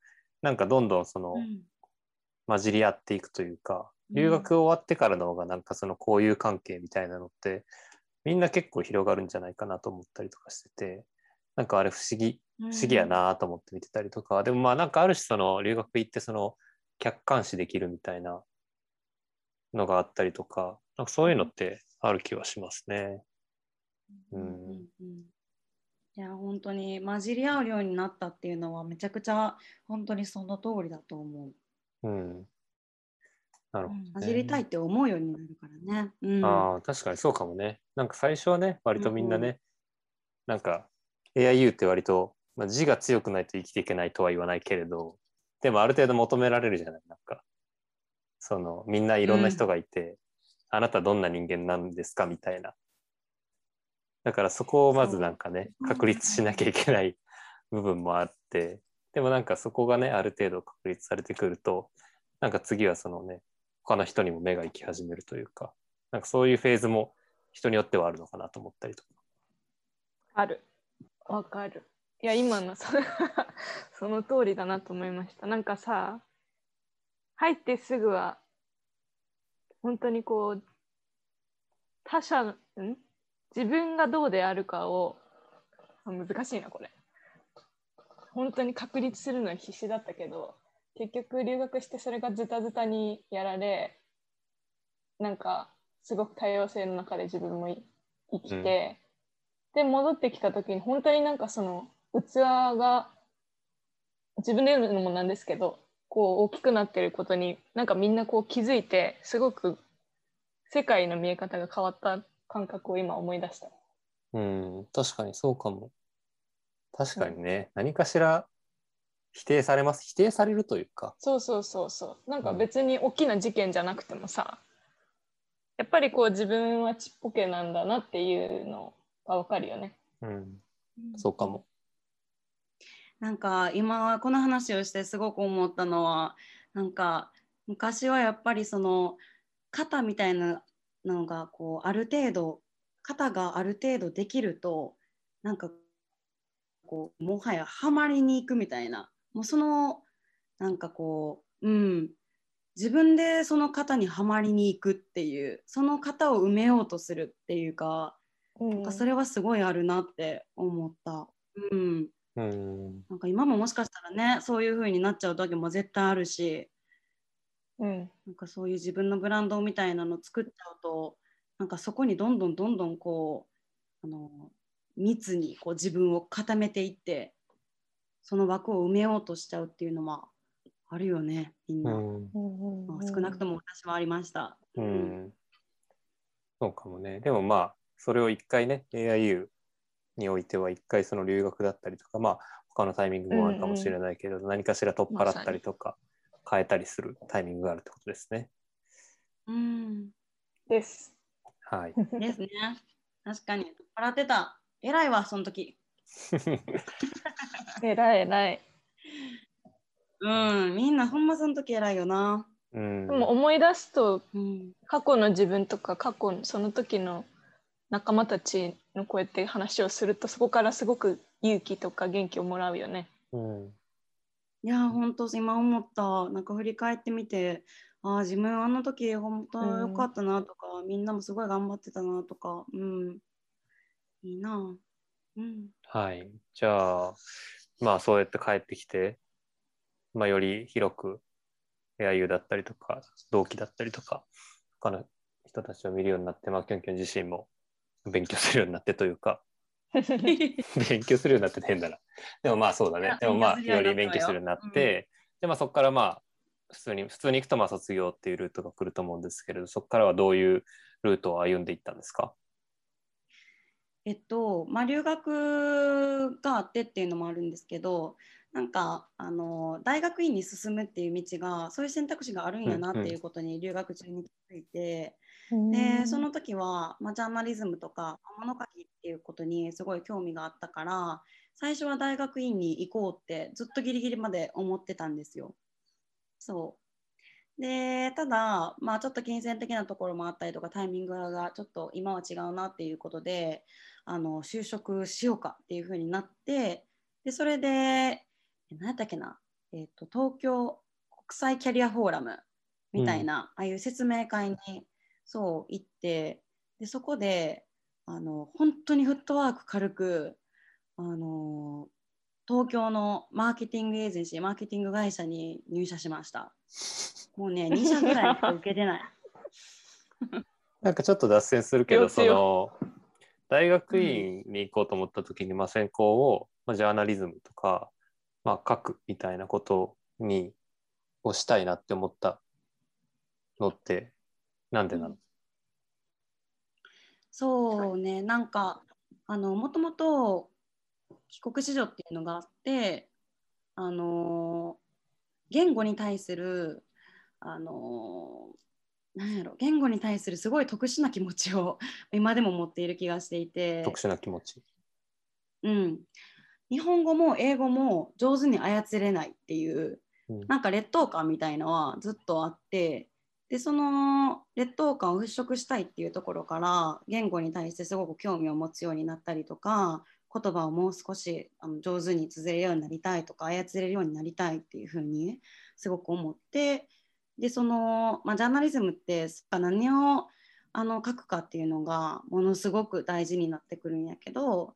[0.43, 1.37] なんかどんどんその、
[2.47, 7.65] 混じり合っていくというか留学終わってからの方がなんかその交友関係みたいなのって
[8.25, 11.05] みんな結構広がるんじゃないかなと思ったりとかしてて
[11.55, 16.57] なんかあれ不思議不思議やなと思って見てたりとか、でもまあなんかある種その留学行ってその
[16.99, 18.43] 客観視できるみたいな
[19.73, 23.23] のがあったりとかなんかそういうのってある気はしますね。
[24.33, 25.25] うん、うん
[26.21, 29.57] いや本当に混じり合うようになったっていうのはめちゃくちゃ
[29.89, 31.49] 本当にその通りだと思
[32.03, 32.09] う。
[32.09, 32.45] うん。
[33.73, 36.13] なるほど、ね、混じりたいって思うようになるからね。
[36.21, 37.81] うん、ああ確かにそうかもね。
[37.97, 39.57] なんか最初はね割とみんなね、うん、
[40.49, 40.89] なんか
[41.35, 45.17] AIU って割と、まあ、字が強くないと生きていけないとは言わないけれど
[45.63, 47.43] でもある程度求められるじゃないなんか
[48.41, 50.17] そのみんないろんな人がいて、うん、
[50.69, 52.75] あなたどんな人間なんですかみたいな
[54.25, 57.17] だからそこをまずなんかね確立しなきゃいけない
[57.71, 58.81] 部分もあって
[59.13, 61.89] でもなんかそこがねある程度確立されてくると
[62.41, 63.41] なんか次はそのね
[63.83, 65.73] 他の人にも目が行き始めるというか
[66.13, 67.15] なんかそういうフェーズも
[67.53, 69.09] 人によってはあるのかなと思ったりとか。
[70.35, 70.65] ある
[71.27, 71.83] わかる。
[72.23, 72.87] いや今のそ
[73.99, 75.47] その通りだなと思いました。
[75.47, 76.21] なんかさ
[77.37, 78.39] 入ってすぐは
[79.83, 80.63] 本当にこう
[82.05, 82.57] 他者ん？
[83.55, 85.17] 自分がどうであるかを
[86.05, 86.91] 難しいなこれ。
[88.33, 90.55] 本当に確立するのに必死だったけど
[90.95, 93.99] 結局留学してそれがズタズタにやられ
[95.19, 95.71] なんか
[96.03, 97.69] すごく多様性の中で自分も
[98.31, 98.99] 生きて、
[99.75, 102.37] うん、で戻ってきた時に本当になんかその器
[102.79, 103.11] が
[104.39, 109.79] 自分で言うのもなんですけどこう大きくなってることになんかみんなこう気づいてすごく
[110.65, 113.69] 世界の見え方が変わった感覚を今思い出した。
[114.33, 115.91] うん、確かにそうかも。
[116.93, 118.47] 確かにね、うん、何かしら
[119.33, 120.05] 否定されます。
[120.05, 121.15] 否定されるというか。
[121.19, 122.31] そうそうそうそう。
[122.31, 124.59] なんか別に大きな事件じゃなくてもさ、
[125.79, 128.93] やっぱりこう自分はちっぽけなんだなっていうの
[129.27, 129.95] がわかるよね。
[130.21, 130.59] うん、
[131.17, 131.65] そうかも。
[133.21, 136.37] なんか今この話をしてすごく思ったのは
[136.73, 137.31] なんか
[137.67, 139.17] 昔はやっぱりその
[139.71, 140.63] 肩みたいな
[141.05, 142.61] のがこうある程度
[143.03, 144.95] 肩がある程度できると
[145.43, 145.71] なんか
[146.87, 149.11] こうもはやハマりに行くみたいな。
[149.33, 150.03] もうその
[150.59, 152.11] なんかこううん。
[152.77, 158.17] 自分でその肩にはまりに行くっていうその肩を埋めようとするっていうか,、
[158.59, 161.29] なんかそれはすごいあるなって思った。
[161.73, 166.71] うん、うん、なんか今ももしかしたらねそういう風になっちゃう時も絶対あるし
[167.81, 171.17] うん、なんかそういう自分のブランドみたいなの作っちゃうと
[171.59, 173.47] なんかそこにどんどんどんどんこ
[174.03, 174.31] うあの
[174.97, 177.33] 密にこう自分を固めていって
[178.23, 180.25] その枠を埋めようとしちゃうっていうのは
[180.89, 185.33] あるよねみんな、うんまあ、少なくとも私はありました、うん、
[186.61, 187.21] そうかもね。
[187.21, 189.47] でもまあそれを一回ね AIU
[190.19, 192.39] においては一回その留学だったりとかまあ
[192.69, 195.97] 他のタイミングもあるかもしれないけど、うんうん、何かしら取っ払ったりとか、
[196.51, 198.49] 変えたりするタイミングがあるってことですね。
[199.47, 200.11] うん。
[200.69, 201.13] です。
[201.71, 201.95] はい。
[202.19, 202.49] ですね。
[203.25, 203.67] 確かに。
[203.95, 204.59] 笑ってた。
[204.83, 205.77] 偉いわ、その時。
[207.83, 208.61] 偉い偉い。
[210.21, 210.29] う
[210.71, 212.47] ん、みんなほんまその時偉いよな。
[212.73, 217.25] うん、でも思い出すと、うん、過去の自分とか過去その時の
[217.91, 223.09] 仲間たちのこうやって話をするとそこからすごく勇気とか元気をもらうよね。
[223.33, 223.73] うん、
[224.63, 226.29] いや本当今思った。
[226.31, 227.65] なんか振り返ってみて
[228.03, 233.19] ああ自分あの時本当よかったなとか、うん、みんなもすごい頑張ってたなとかうん。
[234.23, 234.77] いいな
[235.37, 235.69] うん。
[235.87, 236.31] はい。
[236.55, 237.15] じゃあ
[237.81, 239.19] まあそうやって帰ってきて
[240.13, 241.21] まあより広く
[241.99, 244.25] エアユーだったりとか同期だったりとか
[244.81, 245.05] 他の
[245.47, 247.49] 人たちを見るようになってまあキョンキョン自身も
[248.11, 249.43] 勉強するようになってというか
[250.89, 251.99] 勉強するようになって変だな。
[252.43, 253.17] でもまあそうだね。
[253.21, 255.09] でもまあより勉強するようになって、
[255.41, 256.23] でまあそこからまあ
[256.73, 260.65] 普通に普通に行くとまあ卒業っていうルートが来ると思うんですけれどそこからはどういう
[261.03, 262.35] ルートを歩んでいったんですか？
[264.07, 268.17] えっとまあ、留学があってっていうのもあるんですけど
[268.53, 275.17] なんかあの大学院に進むっていう道がそういう選択肢があるんやなっていうことに留学中に気づいて、
[275.71, 281.23] でその時は、まあ、ジャーナリズムとか物書きっていうことにすごい興味があったから
[281.57, 285.55] 最初は大学院に行こうってずっとギリギリまで思ってたんですよ。
[286.39, 286.81] そう。
[287.61, 293.63] でただ、まあ、ちょっと金銭的なところもあったりとかタイミングがちょっと今は違うなっていうことで
[294.07, 296.87] あの就職しようかっていうふうになって
[297.23, 298.25] でそれで
[298.71, 299.39] 何やったっけな、
[299.75, 300.79] えーと、東京
[301.11, 302.39] 国際キャリアフォーラム
[302.95, 304.57] みたいな、うん、ああいう説明会に
[305.33, 306.41] そう行って
[306.81, 307.63] でそこで
[308.05, 310.37] あの本当にフットワーク軽く
[310.97, 311.87] あの
[312.49, 316.53] 東京のマーケティングエージェンシーマーケティング会社に入社しました。
[317.39, 319.03] もうね2社ぐらいしか受けてない。
[320.81, 322.73] なんかちょっと脱線するけどその
[323.49, 327.89] 大学院に行こうと思った時に、まあ、専攻を、まあ、ジャーナリズムとか、
[328.43, 330.53] まあ、書くみたいなことに
[331.23, 332.41] をしたいなって思った
[333.61, 334.13] のって
[334.71, 335.17] なんでなの、
[337.31, 338.83] そうねなんか
[339.27, 340.51] あのもともと
[341.29, 343.09] 帰国子女っていうのがあって
[343.75, 344.77] あの
[345.51, 346.85] 言語に対する
[347.41, 348.49] あの
[349.15, 351.79] なんやろ言語に対するすごい特殊な気持ちを
[352.13, 353.83] 今でも持っている気がしていて。
[353.85, 354.63] 特殊な気持ち？
[355.63, 356.01] うん。
[356.71, 363.09] 日本語も英語も上手に操れないっていう、うん、なんか劣等感みたいのはずっとあって
[363.51, 375.41] でその劣等感を払拭したいっていうところから言語に対してすごく興味を持つようになったりとか言葉をもう少しあの上手に綴れるようになりたいとか操れるようになりたいっていうふうに
[375.77, 376.87] すごく思って
[377.39, 380.29] でその、まあ、ジャーナリズムって何を
[380.73, 384.75] あの書くかっていうのがものすごく大事になってくるんやけど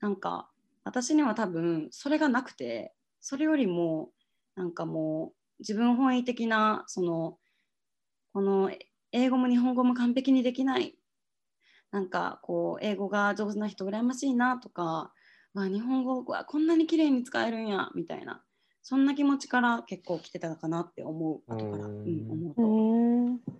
[0.00, 0.50] なんか
[0.84, 4.10] 私には多分それがなくてそれよりも
[4.56, 7.38] なんかもう自分本位的なその
[8.32, 8.70] この
[9.12, 10.96] 英語も日本語も完璧にできない。
[11.90, 15.12] なんかこう英語が上手な人羨ましいなとか、
[15.54, 18.42] まあ、日本語はこんなに綺麗に使えるんやみたいな。
[18.82, 21.52] そんな気持ちから結構来てたかなって思う。
[21.52, 23.52] 後から、うん、思うと。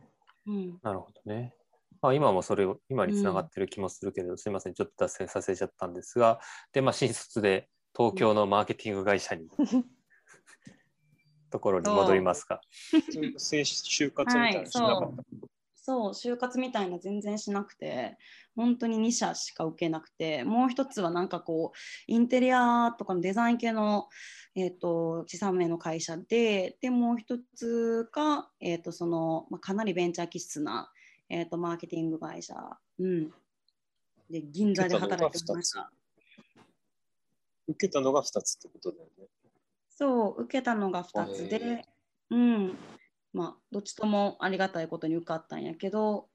[0.47, 1.55] うん、なるほどね。
[2.01, 4.75] まあ、今もそれを今につながってる気もするけど、うん、すみません。
[4.75, 6.41] ちょっと脱線させちゃったんですが。
[6.73, 9.49] で、まあ、新卒で東京のマーケティング会社に、
[11.51, 12.61] ところに戻りますか？
[12.93, 15.15] 就活みたいなしなかった、はい
[15.83, 18.17] そう就活みたいな全然しなくて。
[18.57, 20.45] 本当に2社しか受けなくて。
[20.45, 24.09] もう一つはなんかこうインテリアとかのデザイン系の、
[24.55, 30.93] えーと、資産名の会社ででもう一つが、えーとそのまあ、かなりベンチャー気質な、
[31.31, 32.55] えーと、マーケティング会社、
[32.99, 33.31] うん、
[34.29, 35.91] で銀座で働いてました。
[37.69, 39.25] 受けたのが2つってことだよね。
[40.01, 41.85] そう受けたのが2つで、
[42.31, 42.79] うん、
[43.35, 46.27] まあ、どっちともありがたいことに受かったんやけど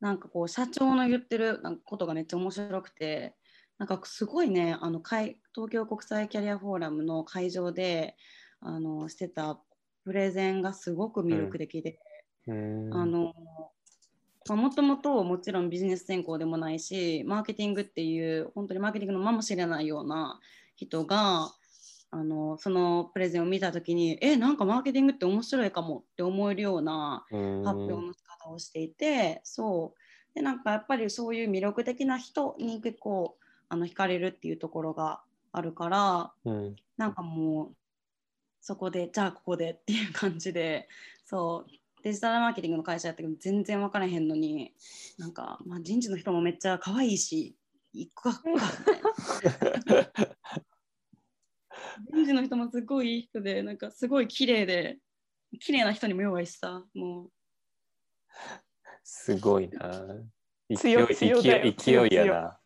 [0.00, 3.34] なんかこう社長の言ってるなんかことがめっちゃ面白くて
[3.76, 5.34] なんかすごいねあの東
[5.68, 8.16] 京国際キャリアフォーラムの会場で
[8.60, 9.58] あのしてた
[10.04, 11.98] プレゼンがすごく魅力的で、
[12.46, 13.34] うん、あの
[14.48, 20.38] もともともちろんビジネス専攻でもないしマーケティングっていう本当にマーケティングのまもしれないような
[20.76, 21.52] 人が
[22.10, 30.34] あのそのプレゼンを見た時にえなんかマーケティングって面白いかもって思えるような発表の仕方をしていてそう。
[30.34, 33.36] でなんかやっぱりそういう魅力的な人に結構
[33.68, 35.20] あの惹かれるっていうところが
[35.52, 37.76] あるから、うん、なんかもう
[38.60, 40.88] そこでじゃあここでっていう感じで
[41.24, 41.70] そう。
[42.02, 44.72] デジタルマーケティングの会社やったけど全然分からへんのに
[45.18, 47.56] なんか、まあ、人事の人もめっちゃ可愛いし
[47.92, 50.36] 行くかみたいな
[52.12, 54.98] 人事の人もすごいいい人で、なんかすごい綺麗で、
[55.60, 57.30] 綺麗な人にも弱いしさ、もう。
[59.02, 60.04] すごいな。
[60.68, 62.60] 勢い勢い勢いやな。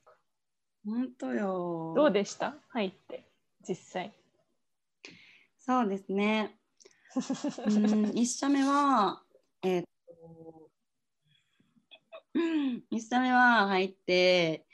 [0.84, 1.92] 本当よ。
[1.94, 2.56] どうでした？
[2.70, 3.24] 入って、
[3.66, 4.12] 実際。
[5.58, 6.58] そうですね。
[7.14, 9.22] うん、1社目は、
[9.62, 10.70] えー、っと、
[12.34, 14.66] 1社目は入って、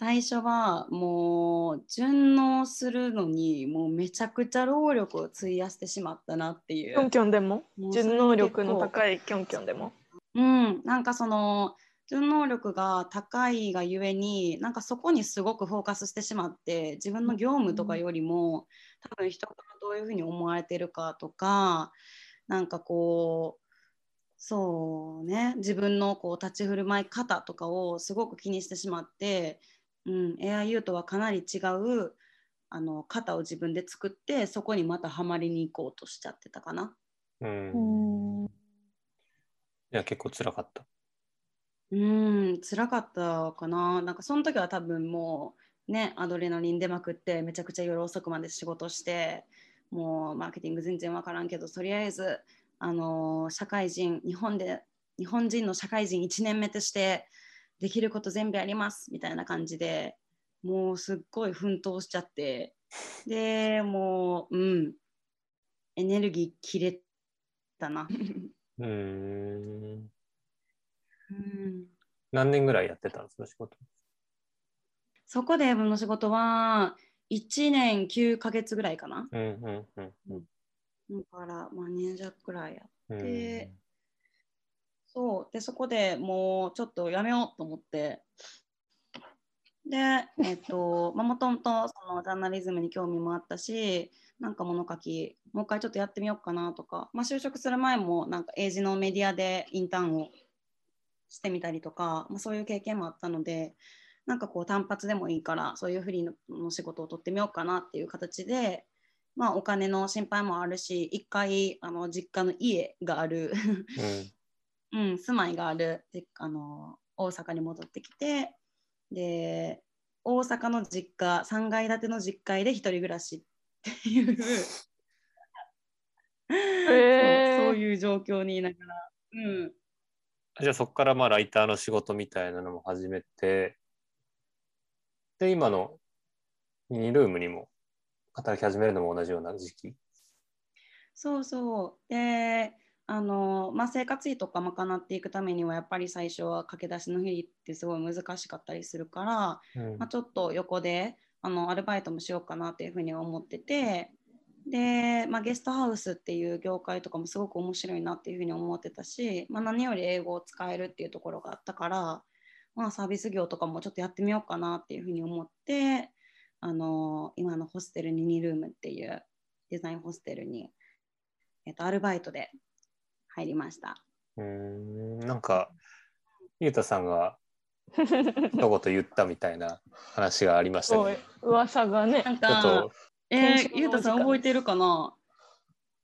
[0.00, 6.94] 最初はもう順応するのにもうめちゃくちゃ労力を費やしてしまったなっていう。
[6.94, 7.64] キョンキョンでも？
[7.92, 9.92] 順応力の高いキョンキョンでも？
[10.34, 11.74] うん、なんかその
[12.10, 18.66] 自分能力が高いがゆえになんかそこにすごくフォーカスしてしまって自分の業務とかよりも
[19.02, 21.92] 多分人からどういうふうに思われてるかとか
[22.48, 23.74] なんかこう
[24.38, 29.60] そうね自分のこう立ち振る舞い方とかをすごく気にしてしまって、
[30.10, 32.12] うん、AIU とはかなり違う
[32.68, 36.94] あの型を自分で作ってそこにまたはまりに行こうとしちゃってたかな。
[37.40, 38.44] うん。
[38.46, 38.48] い
[39.90, 40.84] や、結構辛かった。
[41.92, 44.02] うん辛かったかな。
[44.02, 45.54] なんかその時は多分も
[45.88, 49.44] うねアドレナリン出まくってめちゃくちゃ夜遅くまで仕事して
[49.90, 52.38] もうマーケティング全然わからんけどとりあえず
[52.78, 54.84] あの社会人日本で
[55.18, 57.26] 日本人の社会人1年目として
[57.80, 59.12] できること全部やります。
[59.12, 60.16] みたいな感じで
[60.62, 62.74] もうすっごい奮闘しちゃって。
[63.26, 64.94] でもううん。
[65.96, 67.00] エネルギー切れ
[67.78, 68.08] たな、
[68.78, 68.86] うー。
[68.86, 70.10] ん。
[71.30, 71.86] うん、
[72.32, 73.76] 何年ぐらいやってたんですか、仕事？
[75.26, 76.96] そこでの仕事は
[77.28, 79.28] 1年9ヶ月ぐらいかな。
[79.30, 81.20] うんうんうんうん。
[81.20, 83.79] だからまあ2年弱くらいやうん。
[85.10, 85.52] でそう。
[85.52, 88.22] でそこでもうちょっとやめようと思って。
[89.86, 89.96] で
[90.42, 100.30] えっと もともとそのジャーナリズムに興味もあったしなんか物書きもう一回ちょっとやってみようかなとか、まあ、就職する前もなんか英字のメディアでインターンを
[101.28, 103.74] してみたりとか、まあ、そういう経験もあったので
[104.26, 108.86] なんかこう単発でもいいからそういうフリーの仕事を取ってみようかなっていう形で、
[109.34, 113.52] まあ、お金の心配もあるし一回あの実家の家がある
[114.92, 118.52] うん、住まいがあるであの大阪に戻ってきて
[119.10, 119.82] で
[120.24, 123.44] 大阪の実家3階建ての実家で一人暮らし
[123.88, 124.36] っていう、ー。
[126.50, 129.72] そうそういう状況にいながら、うん、
[130.60, 133.78] じゃあそこからまあライターの仕事みたいなのも始めて、
[135.38, 135.98] で、今の
[136.90, 137.68] ミニルームにも
[138.32, 139.94] 働き始めるのも同じような時期？
[141.14, 142.12] そうそう。
[142.12, 142.72] で
[143.12, 149.98] あの、まあ、生活費とか賄っていくためにはやっぱり最初は駆け出しの日ってすごい難しかったりするから、うん。
[149.98, 154.12] まあ、ちょっと横であのアルバイトもしようかなっていうふうには思ってて
[154.64, 162.22] で、まあ、ゲストハウスっていう業界とかもすごく面白いなっていうふうに思ってたし、まあ、何より英語を使えるっていうところがあったから、
[162.76, 166.10] まあ、サービス業とかもちょっとやってみようかなっていうふうに思って
[166.60, 169.20] あの今のホステルニニルームっていう
[169.68, 170.70] デザインホステルに、
[171.66, 172.52] えっと、アルバイトで
[173.34, 174.02] 入りました。
[174.36, 175.70] うーんなんか、
[176.58, 177.36] ゆうたさんが
[177.96, 178.00] 一
[178.52, 181.18] 言言ったみたいな話がありましたね。
[181.42, 182.22] 噂がね。
[182.22, 182.92] なんちょっかと、
[183.30, 185.14] えー、ゆうたさん覚えてるかな？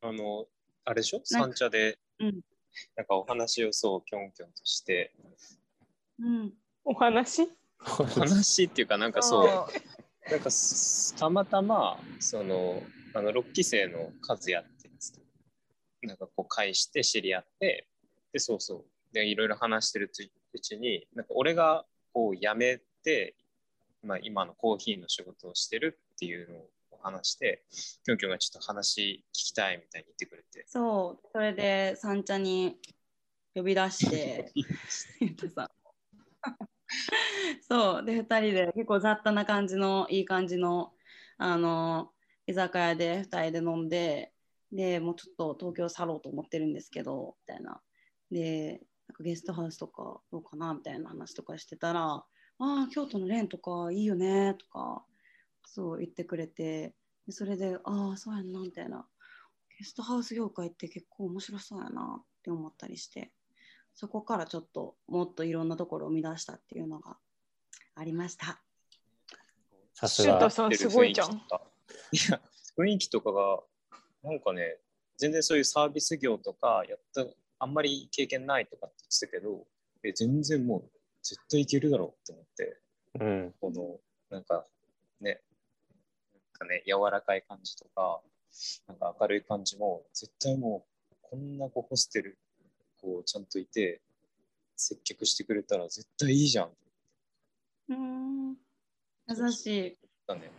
[0.02, 0.46] あの、
[0.84, 1.20] あれでしょ？
[1.24, 2.40] 三茶で、うん。
[2.96, 5.14] なんかお話をそう、きょんきょんとして、
[6.18, 6.52] うん。
[6.84, 7.48] お話？
[7.98, 12.82] お話っていうか、なんかそう、なんかすたまたま、その、
[13.14, 14.75] あの、6期生の和也ってやつと、
[16.06, 17.88] なんかこう、返して知り合って、
[18.32, 18.84] で、そうそう。
[19.12, 20.10] で、いろいろ話してる
[20.52, 23.36] うちに、なんか俺がこう、辞めて、
[24.02, 26.70] まあ、今のコーヒーの仕事をしてるっていうのを
[27.02, 27.64] 話して、
[28.04, 32.78] きょんきょんがちょっと話聞きたいみたいに言ってくれて、そう、それで三茶に
[33.54, 34.52] 呼び出して。
[37.68, 40.92] そう、で、2人で結構雑多な感じの、いい感じの、
[41.38, 42.12] あの、
[42.46, 44.32] 居酒屋で2人で飲んで、
[44.76, 47.80] でもうちょっと東京去ろうと思ってるんですけど、みたいな。
[48.30, 52.24] で、なんかゲストハウスとかどうかなみたいな話とかしてたら、あ
[52.58, 55.04] あ、京都のレンとかいいよねとか、
[55.64, 56.94] そう言ってくれて、
[57.26, 59.06] でそれで、ああ、そうやんな、みたいな。
[59.78, 63.32] ゲストハウス業界って結構面白そうやなって思ったりして、
[63.94, 67.18] そこからちょっともっといろんなところを生み出したっていうのが
[67.94, 68.62] ありました。
[69.94, 70.50] さすがシュート。
[70.50, 71.42] さんすごいじゃん。
[72.78, 73.62] 雰囲気とかが、
[74.26, 74.78] なんかね、
[75.16, 77.24] 全然そういうサービス業とかやった、
[77.60, 79.64] あんまり経験ないとかって言ってたけど、
[80.02, 80.90] え全然もう
[81.22, 82.80] 絶対いけるだろうって思って、
[83.20, 83.54] うん。
[83.60, 84.66] この、なんか
[85.20, 85.40] ね、
[86.34, 88.20] なんかね、柔らかい感じとか、
[88.88, 92.36] なんか明るい感じも、絶対もう、こんなこうホステル、
[93.00, 94.00] こうちゃんといて、
[94.74, 96.70] 接客してくれたら絶対いいじゃん。
[97.90, 98.56] うん
[99.28, 99.98] 優しい。
[100.26, 100.50] だね。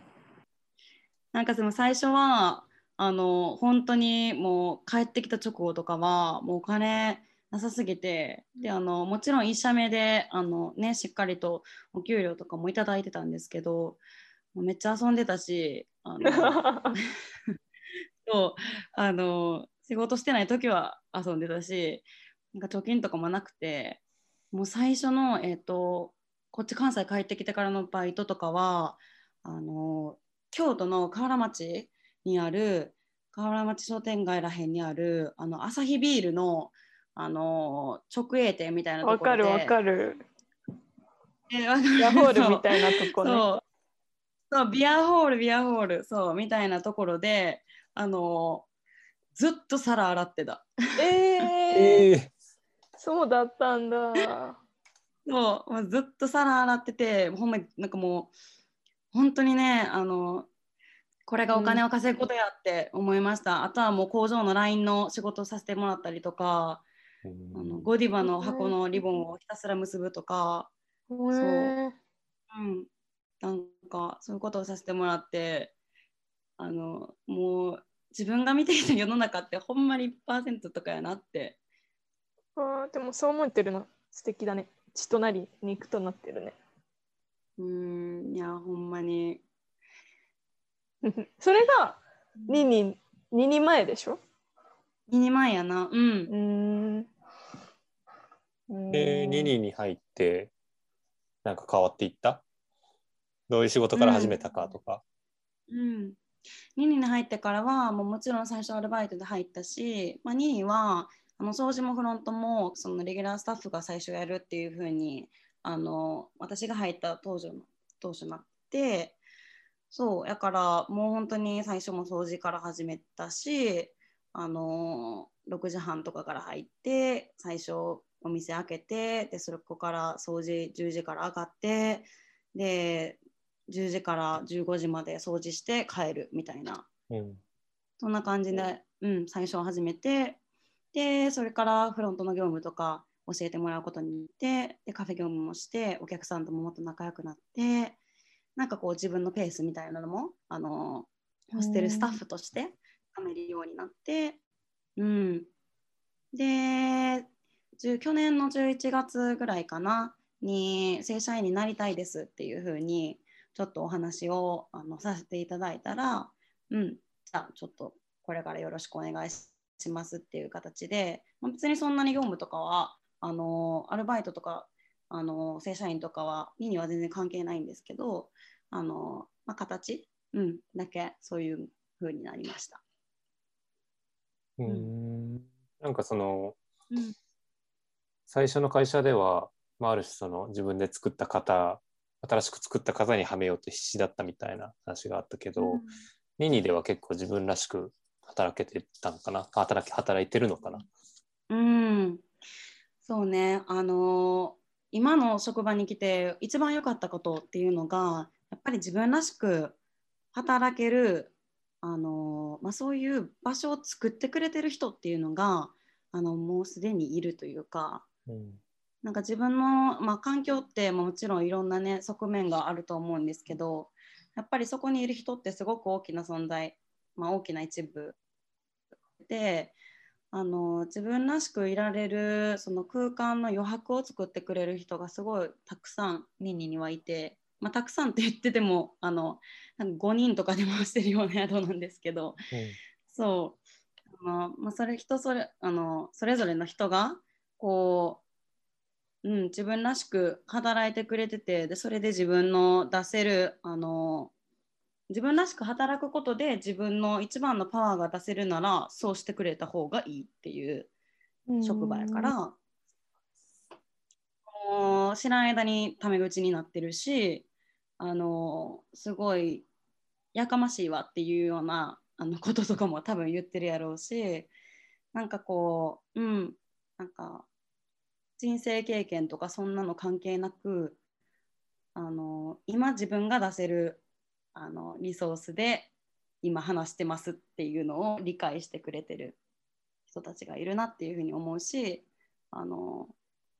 [1.32, 2.64] なんかでも最初は
[3.00, 7.22] あの本当にもう帰ってきた直後とかはもうお金
[7.52, 13.96] なさすぎてであのもちろん1社目であの、ね、しっかりとお給料とかもいただいてたんですけど
[14.56, 16.28] めっちゃ遊んでたしあの
[18.26, 18.54] そう
[18.94, 22.02] あの仕事してない時は遊んでたし
[22.52, 24.02] なんか貯金とかもなくて
[24.50, 26.12] もう最初の、えーと、
[26.50, 28.98] こっち関西帰ってきてからのバイトとかは
[29.44, 30.18] あの
[30.50, 31.88] 京都の河原町
[32.28, 32.94] にある
[33.32, 36.70] 河原町商店街らへんにあるあのアサヒビールの
[37.14, 40.18] あの直営店みたいなところでわかるわかる。
[41.50, 43.30] えビアホールみたいなとこね。
[43.30, 43.62] そう
[44.50, 47.62] そうビアホールビアホールそうみたいなところで
[47.94, 48.64] あの
[49.34, 50.64] ずっと皿洗ってた。
[50.78, 51.44] えー、
[52.12, 52.28] えー、
[52.96, 54.12] そうだったんだ。
[55.26, 58.36] もうずっと皿洗っててほんまなんかもう
[59.12, 60.44] 本当にねあの
[61.28, 66.80] これがお金を稼ぐことやって思いました、うん、あとはもう工場の LINE の仕事をさせてもらったりとか、
[67.22, 70.70] うん、あのゴディバの箱のリボンをひたすら結ぶとか、
[71.10, 71.92] そう、うん、
[73.42, 73.60] なん
[73.90, 75.74] かそういうことをさせてもらって
[76.56, 77.82] あのもう
[78.18, 81.58] 自分が見ていた世の中ってほんまに1%とかやなって。
[82.56, 84.66] あでもそう思ってるの素敵だね。
[84.94, 86.54] 血となり肉となってるね。
[87.58, 88.34] うん。
[88.34, 89.42] いやほんまに
[91.38, 91.98] それが
[92.48, 92.98] 2人
[93.32, 94.18] 2人前でしょ
[95.10, 95.88] ？2人前やな。
[95.90, 97.06] うん。
[98.68, 98.90] うん。
[98.92, 100.50] で2人に入って
[101.44, 102.42] なんか変わっていった？
[103.48, 105.02] どういう仕事から始めたかとか。
[105.70, 106.14] うん、うん。
[106.76, 115.28] 2に入ってからはもうもちろん最初アルバイトで入ったし、まあ、2にはあの掃除もフロントもそのレギュラースタッフが最初やるっていう風に
[115.62, 117.64] あに私が入った当初の
[118.00, 119.14] 当初になって
[119.90, 123.90] そうやからもう本当に最初も掃除から始めたし
[124.32, 127.72] あの6時半とかから入って最初
[128.20, 132.04] お店開けてでそこから掃除10時から上がって
[132.54, 133.18] で
[133.72, 137.34] 10時から15時まで掃除して帰るみたいな、うん、
[137.98, 140.36] そんな感じで、うん、最初は始めて
[140.92, 147.94] でそれからフロントの業務とか教えてもらうことになってでカフェ業務もしてお客さんとももっと仲良くなって
[148.58, 151.04] なんかこう自分のペースみたいなのもあの
[151.52, 152.74] ホステルスタッフとして
[153.14, 154.34] はめるようになって、
[154.96, 155.44] うん、
[156.36, 157.24] で
[158.00, 163.20] 去年の11月ぐらいかなに正社員になりたいですっていうふうに
[163.54, 166.28] ちょっとお話をあのさせていただいたら、
[166.72, 174.66] うん、じゃあちょっとこれからよろしくお願いしますっていう形で、まあ、別にそんなに業務とかはあのアルバイトとか
[175.10, 178.28] あの正社員とかは2には全然関係ないんですけど
[178.70, 181.68] あの、まあ、形、うん、だけそういう
[182.00, 182.82] 風になりました。
[184.58, 185.40] うん、
[185.80, 186.54] なんかその、
[186.90, 187.14] うん、
[188.26, 191.80] 最初の会社では、まあ、ある種その自分で作った型
[192.28, 195.80] 新しく作った型にはめようと必死だったみたいな話があったけど、うん、
[196.38, 197.92] ニニでは結構自分らしく
[198.22, 199.48] 働けてたのかな？
[199.52, 200.78] 働き働いてるのかな？
[201.50, 202.18] うん。
[203.00, 203.62] そうね。
[203.68, 204.57] あの
[204.90, 209.74] 今の職場に来て一番良かったことっていうのがやっぱり自分らしく
[210.32, 211.32] 働ける
[211.80, 215.68] あの、まあ、そういう場所を作ってくれてる人っていうのが
[216.12, 218.52] あのもうすでにいるというか、うん、
[219.02, 223.88] なんか自分の、まあ、環境ってもちろんいろんなね側面があると思うんですけど
[224.36, 226.76] やっぱりそこにいる人ってすごく大きな存在、
[227.16, 228.14] まあ、大きな一部
[229.28, 229.72] で
[230.30, 239.40] あの自分らしくいられるその空間の余白を作ってくれる人がすごいたくさんニニにはいて、まあ、たくさんって言っててもあの
[239.78, 242.58] なんか5人とかで回してるような 宿なんですけど、うん、
[243.10, 243.58] そ
[244.22, 244.26] う。
[244.26, 247.16] あの、まあ、それ人それあのそれぞれの人が
[247.56, 248.28] こう
[249.24, 254.30] うん、自分らしく働いてくれててでそれで自分の出せるあの
[255.08, 260.86] 自分らしく働くことで自分の一番のパワーが出せるならそうしてくれた方がいいっていう
[261.62, 262.52] 職場やから。
[264.70, 267.46] もう知らん間にタメ口になってるし
[267.96, 269.64] あのすごい
[270.34, 274.46] やかましいわっていうようなあのこととかも多分言ってるやろうし
[275.14, 276.52] なんかこううん
[276.98, 277.44] なんか
[278.36, 280.94] 人生経験とかそんなの関係なく
[281.94, 284.00] あの今自分が出せる
[284.60, 285.88] あのリソースで
[286.42, 289.36] 今話してますっていうのを理解してくれてる
[290.06, 292.04] 人たちがいるなっていうふうに思うし
[292.50, 293.08] あの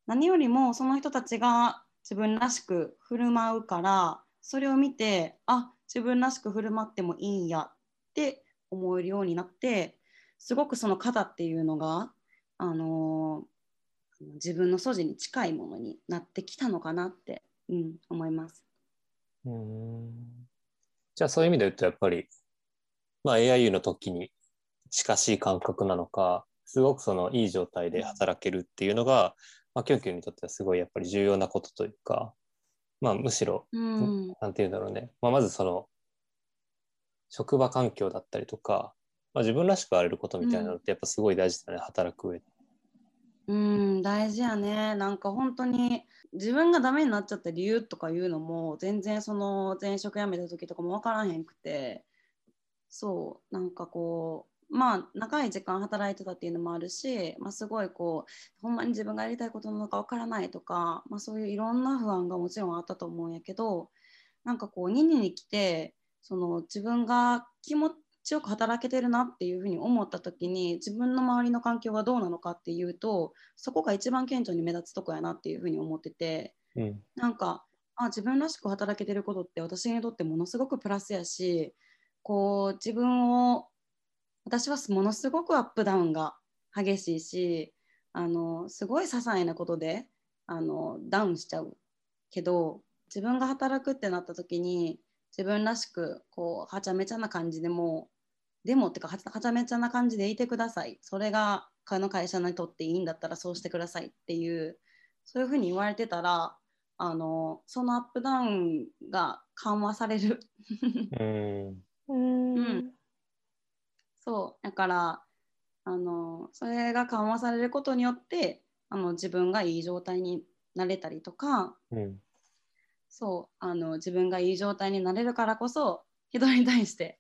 [0.07, 7.73] 何よりもその人たちが自分らしく振る舞うからそれを見てあ自分らしく振る舞ってもいいんやっ
[8.15, 9.97] て思えるようになって
[10.39, 12.11] すごくその肩っていうのが
[12.59, 13.45] あの
[14.21, 18.65] 自分の素地に近いものになってきたのかなって、うん、思います。
[19.45, 20.48] うん
[21.19, 22.29] じゃあそういう意味で言うとやっぱり、
[23.25, 24.31] まあ、AIU の時に
[24.89, 29.35] 近しい感覚なのかすごくそのいい状態で働けるっていうのが、
[29.75, 32.35] まあ、キュンキュンにとってはすごいやっぱり重要なことというか、
[33.01, 35.87] まあ、むしろ、うんて言うんだろうね、まあ、まずその
[37.31, 38.95] 職場環境だったりとか、
[39.35, 42.45] まあ、自分らしくあれることみたいなのってやっぱすごい大事だね、働く上で。
[43.49, 44.95] うん、大事やね。
[44.95, 52.05] なんか本当に自分がダメになっちゃった理由とかいうのも全然その前職辞めた時とかも分からへんくて
[52.91, 63.89] そうなんかこうまあ長い時間働いてたっていうのもあるし、まあ、すごいこうほんまに自分がやりたいことなのか分からないとか、まあ、そういういろんな不安がもちろんあったと思うんやけど
[64.45, 67.93] なんかこう2年に来てその自分が気持
[68.29, 77.03] ちよく働けてるなっていうふうに思った時に自分の周りの環境はどうなのかっていうとそこが一番顕著に目立つとこやなっていうふうに思っててうん。
[77.17, 77.65] なんか
[77.97, 81.75] あ自分らしく働けてることって私にとってものすごくプラスやし
[82.23, 83.69] こう自分を
[84.45, 86.37] 私はものすごくアップダウンが
[86.75, 87.75] 激しいし
[88.13, 90.07] あのすごい些細なことで
[90.47, 91.77] あのダウンしちゃう
[92.31, 95.01] けど自分が働くってなった時に
[95.37, 98.09] 自分らしくこうはちゃめちゃな感じでも
[98.69, 100.99] でもってかはちはちゃめちゃな感じでいてください。
[101.01, 104.79] それがこの会社にとっていいんだったらそうしてくださいっていう
[105.25, 106.59] そういうふうに言われてたら
[106.99, 110.41] あのそのアップダウンが緩和される。
[111.19, 111.83] うん。
[112.09, 112.59] うん。
[112.59, 112.95] うん。
[114.21, 114.63] そう。
[114.63, 115.25] だから
[115.85, 120.45] あのそれが緩和されることによってあの自分がいい状態に
[120.75, 122.21] なれたりとかうん。
[123.09, 123.57] そう。
[123.61, 127.19] あの自分がいい状態になれるからこそ人に対して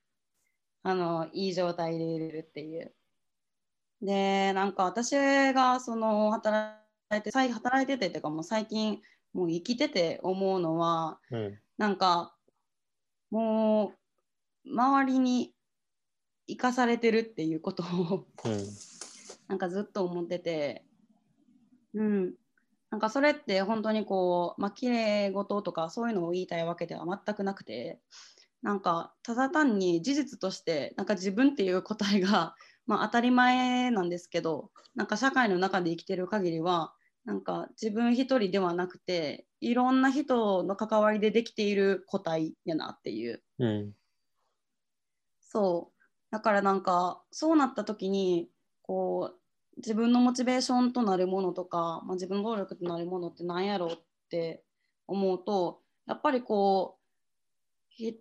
[0.83, 2.95] あのいい状態でいれるっていう。
[4.01, 5.12] でなんか私
[5.53, 6.79] がその働
[7.16, 9.01] いて最働いててっていうかもう最近
[9.33, 11.59] もう生きてて思うのはうん。
[11.76, 12.35] なんか
[13.31, 13.93] も
[14.64, 15.55] う周りに
[16.47, 18.59] 生かされてるっていうことをうん。
[19.49, 20.85] なんかずっと思ってて、
[21.95, 22.35] うん、
[22.91, 27.99] なんかそれって本当にこう、まあ綺麗事とかそういうのを言いたいわけでは全くなくて、
[28.62, 32.54] なんかただ単に事実としてなんか自分っていう答えが、
[32.86, 36.94] まあ、当たり前なんですけど、なんか社会の中で生きてる限りは、
[37.24, 43.42] なんか自分一人ではなくて、いろんな人の関わりでできている個体やなっていう。
[43.59, 43.94] うん
[45.50, 45.98] そう
[46.30, 48.50] だからなんかそうなった時に
[48.82, 49.38] こう
[49.78, 53.96] 自分のモチベーションとなるものとか、まあ、自分の能力となるものって何やろうっ
[54.28, 54.62] て
[55.06, 57.02] 思うとやっぱりこう
[57.88, 58.20] ひ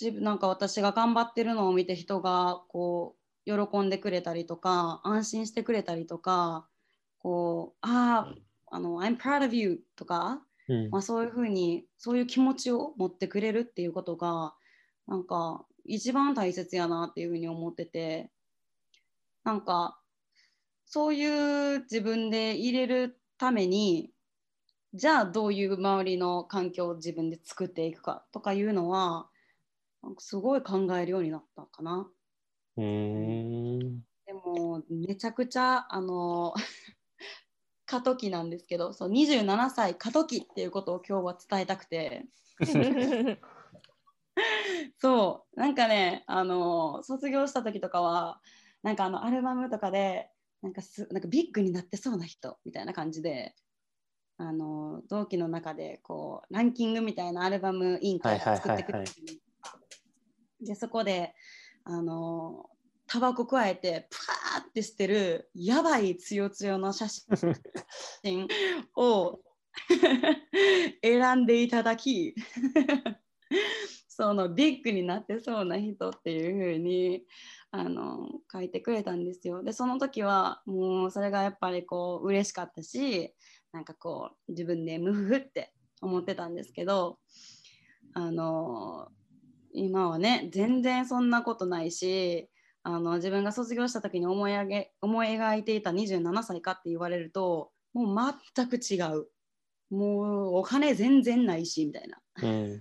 [0.00, 3.16] 自分なんか私が頑張ってるのを見て人がこ
[3.46, 6.66] う喜んでくれたりとか安心してくれたりとか
[7.18, 8.32] こうあ
[8.70, 10.90] ああの I'm proud of you とかうん。
[10.90, 14.54] まあ、そういうふうにそういう気持ちを持ってくれるっていうことが
[15.06, 18.30] なんか一番大切やなっていうふうに思ってて
[19.44, 19.98] なんか
[20.86, 24.10] そういう自分で入れるために
[24.94, 29.26] じゃあどういう周りの環境を自分で作っていくかとかいうのは
[30.02, 32.08] なんかすごい考えるようになったかな。
[32.76, 34.00] うん。
[34.26, 36.54] でもめちゃくちゃあの
[37.86, 42.26] 過渡期なんですけどそう27歳過渡期っていうことを今日は伝えたくて。
[44.98, 48.40] そうなんかねあの卒業した時とかは
[48.82, 50.30] なんかあのアルバムとかで
[50.62, 53.54] なんかすなんかビッグになってそうな人みたいな感じで
[54.38, 59.20] あの同期の中でこうランキングみたいなアルバム委員会を作ってくれはいて
[60.62, 61.34] でそこで
[61.84, 62.66] あの
[63.06, 64.16] タバコ加えてプ
[64.56, 68.48] ワーってしてるやばいつよつよの写真
[68.96, 69.40] を
[71.02, 72.34] 選んでいただき
[74.08, 77.24] そのビッグになってそうな人っていう風に
[77.70, 79.62] あの書いてくれたんですよ。
[79.62, 83.34] でその時はもうそれがやっぱりこう嬉しかったし
[83.72, 87.18] なんかこう自分でムフフって思ってたんですけど
[88.12, 89.08] あの
[89.74, 92.48] 今はね全然そんなことないし
[92.82, 99.26] あの自分が卒業した時に思い上げ思い描いていた27歳かって言われるともう全く違う。
[99.90, 102.18] もうお金全然ないしみたいな。
[102.42, 102.80] うん。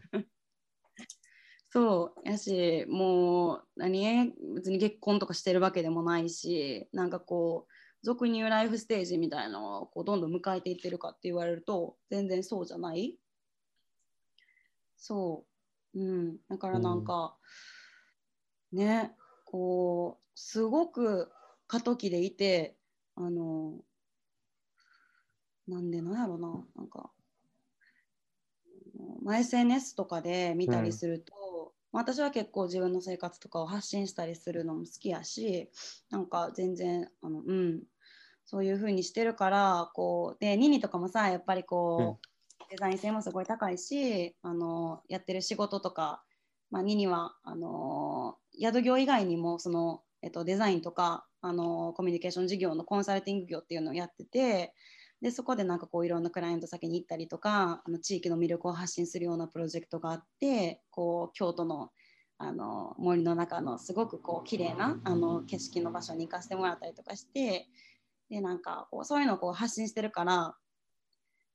[1.69, 2.29] そう。
[2.29, 7.71] やしもう何別に結婚とかしてるわけでもないしなんかこう
[8.03, 13.17] 俗に言うライフステージみたいなのをこうどんどん迎えていってるかって言われると全然そうじゃない。
[14.95, 15.50] そう
[15.95, 16.37] うん。
[16.49, 17.37] だからなんか、
[18.71, 19.15] ね
[19.45, 21.29] こうすごく
[21.67, 22.77] 過渡期でいて
[23.15, 23.83] あの
[25.67, 27.11] なんでなんやろななんか
[29.23, 35.69] まあ、SNS とかで見たりすると、私は結構自分の生活とかを発信したりするのも好きやし
[36.09, 37.83] なんか全然あのうん。
[38.43, 42.30] そういうふうにしてるからこうでニニとかもさやっぱりこう、
[42.71, 46.23] デザイン性もすごい高いしあのやってる仕事とか、
[46.71, 54.73] まあ、ニニはあの宿業以外にもその、えっと、デザインとかあのコミュニケーション事業のコンサルティング業っていうのをやってて
[55.21, 61.89] でそこでなんかこういろんなクライアント先に行ったりとかあの地域の魅力を発信するようなプロジェクトがあってこう京都の
[62.37, 67.67] あの森の中のすごくこう綺麗なあな景色の場所に行かせてもらったりとかして
[68.31, 70.55] でなんかこうそういうのをこう発信してるから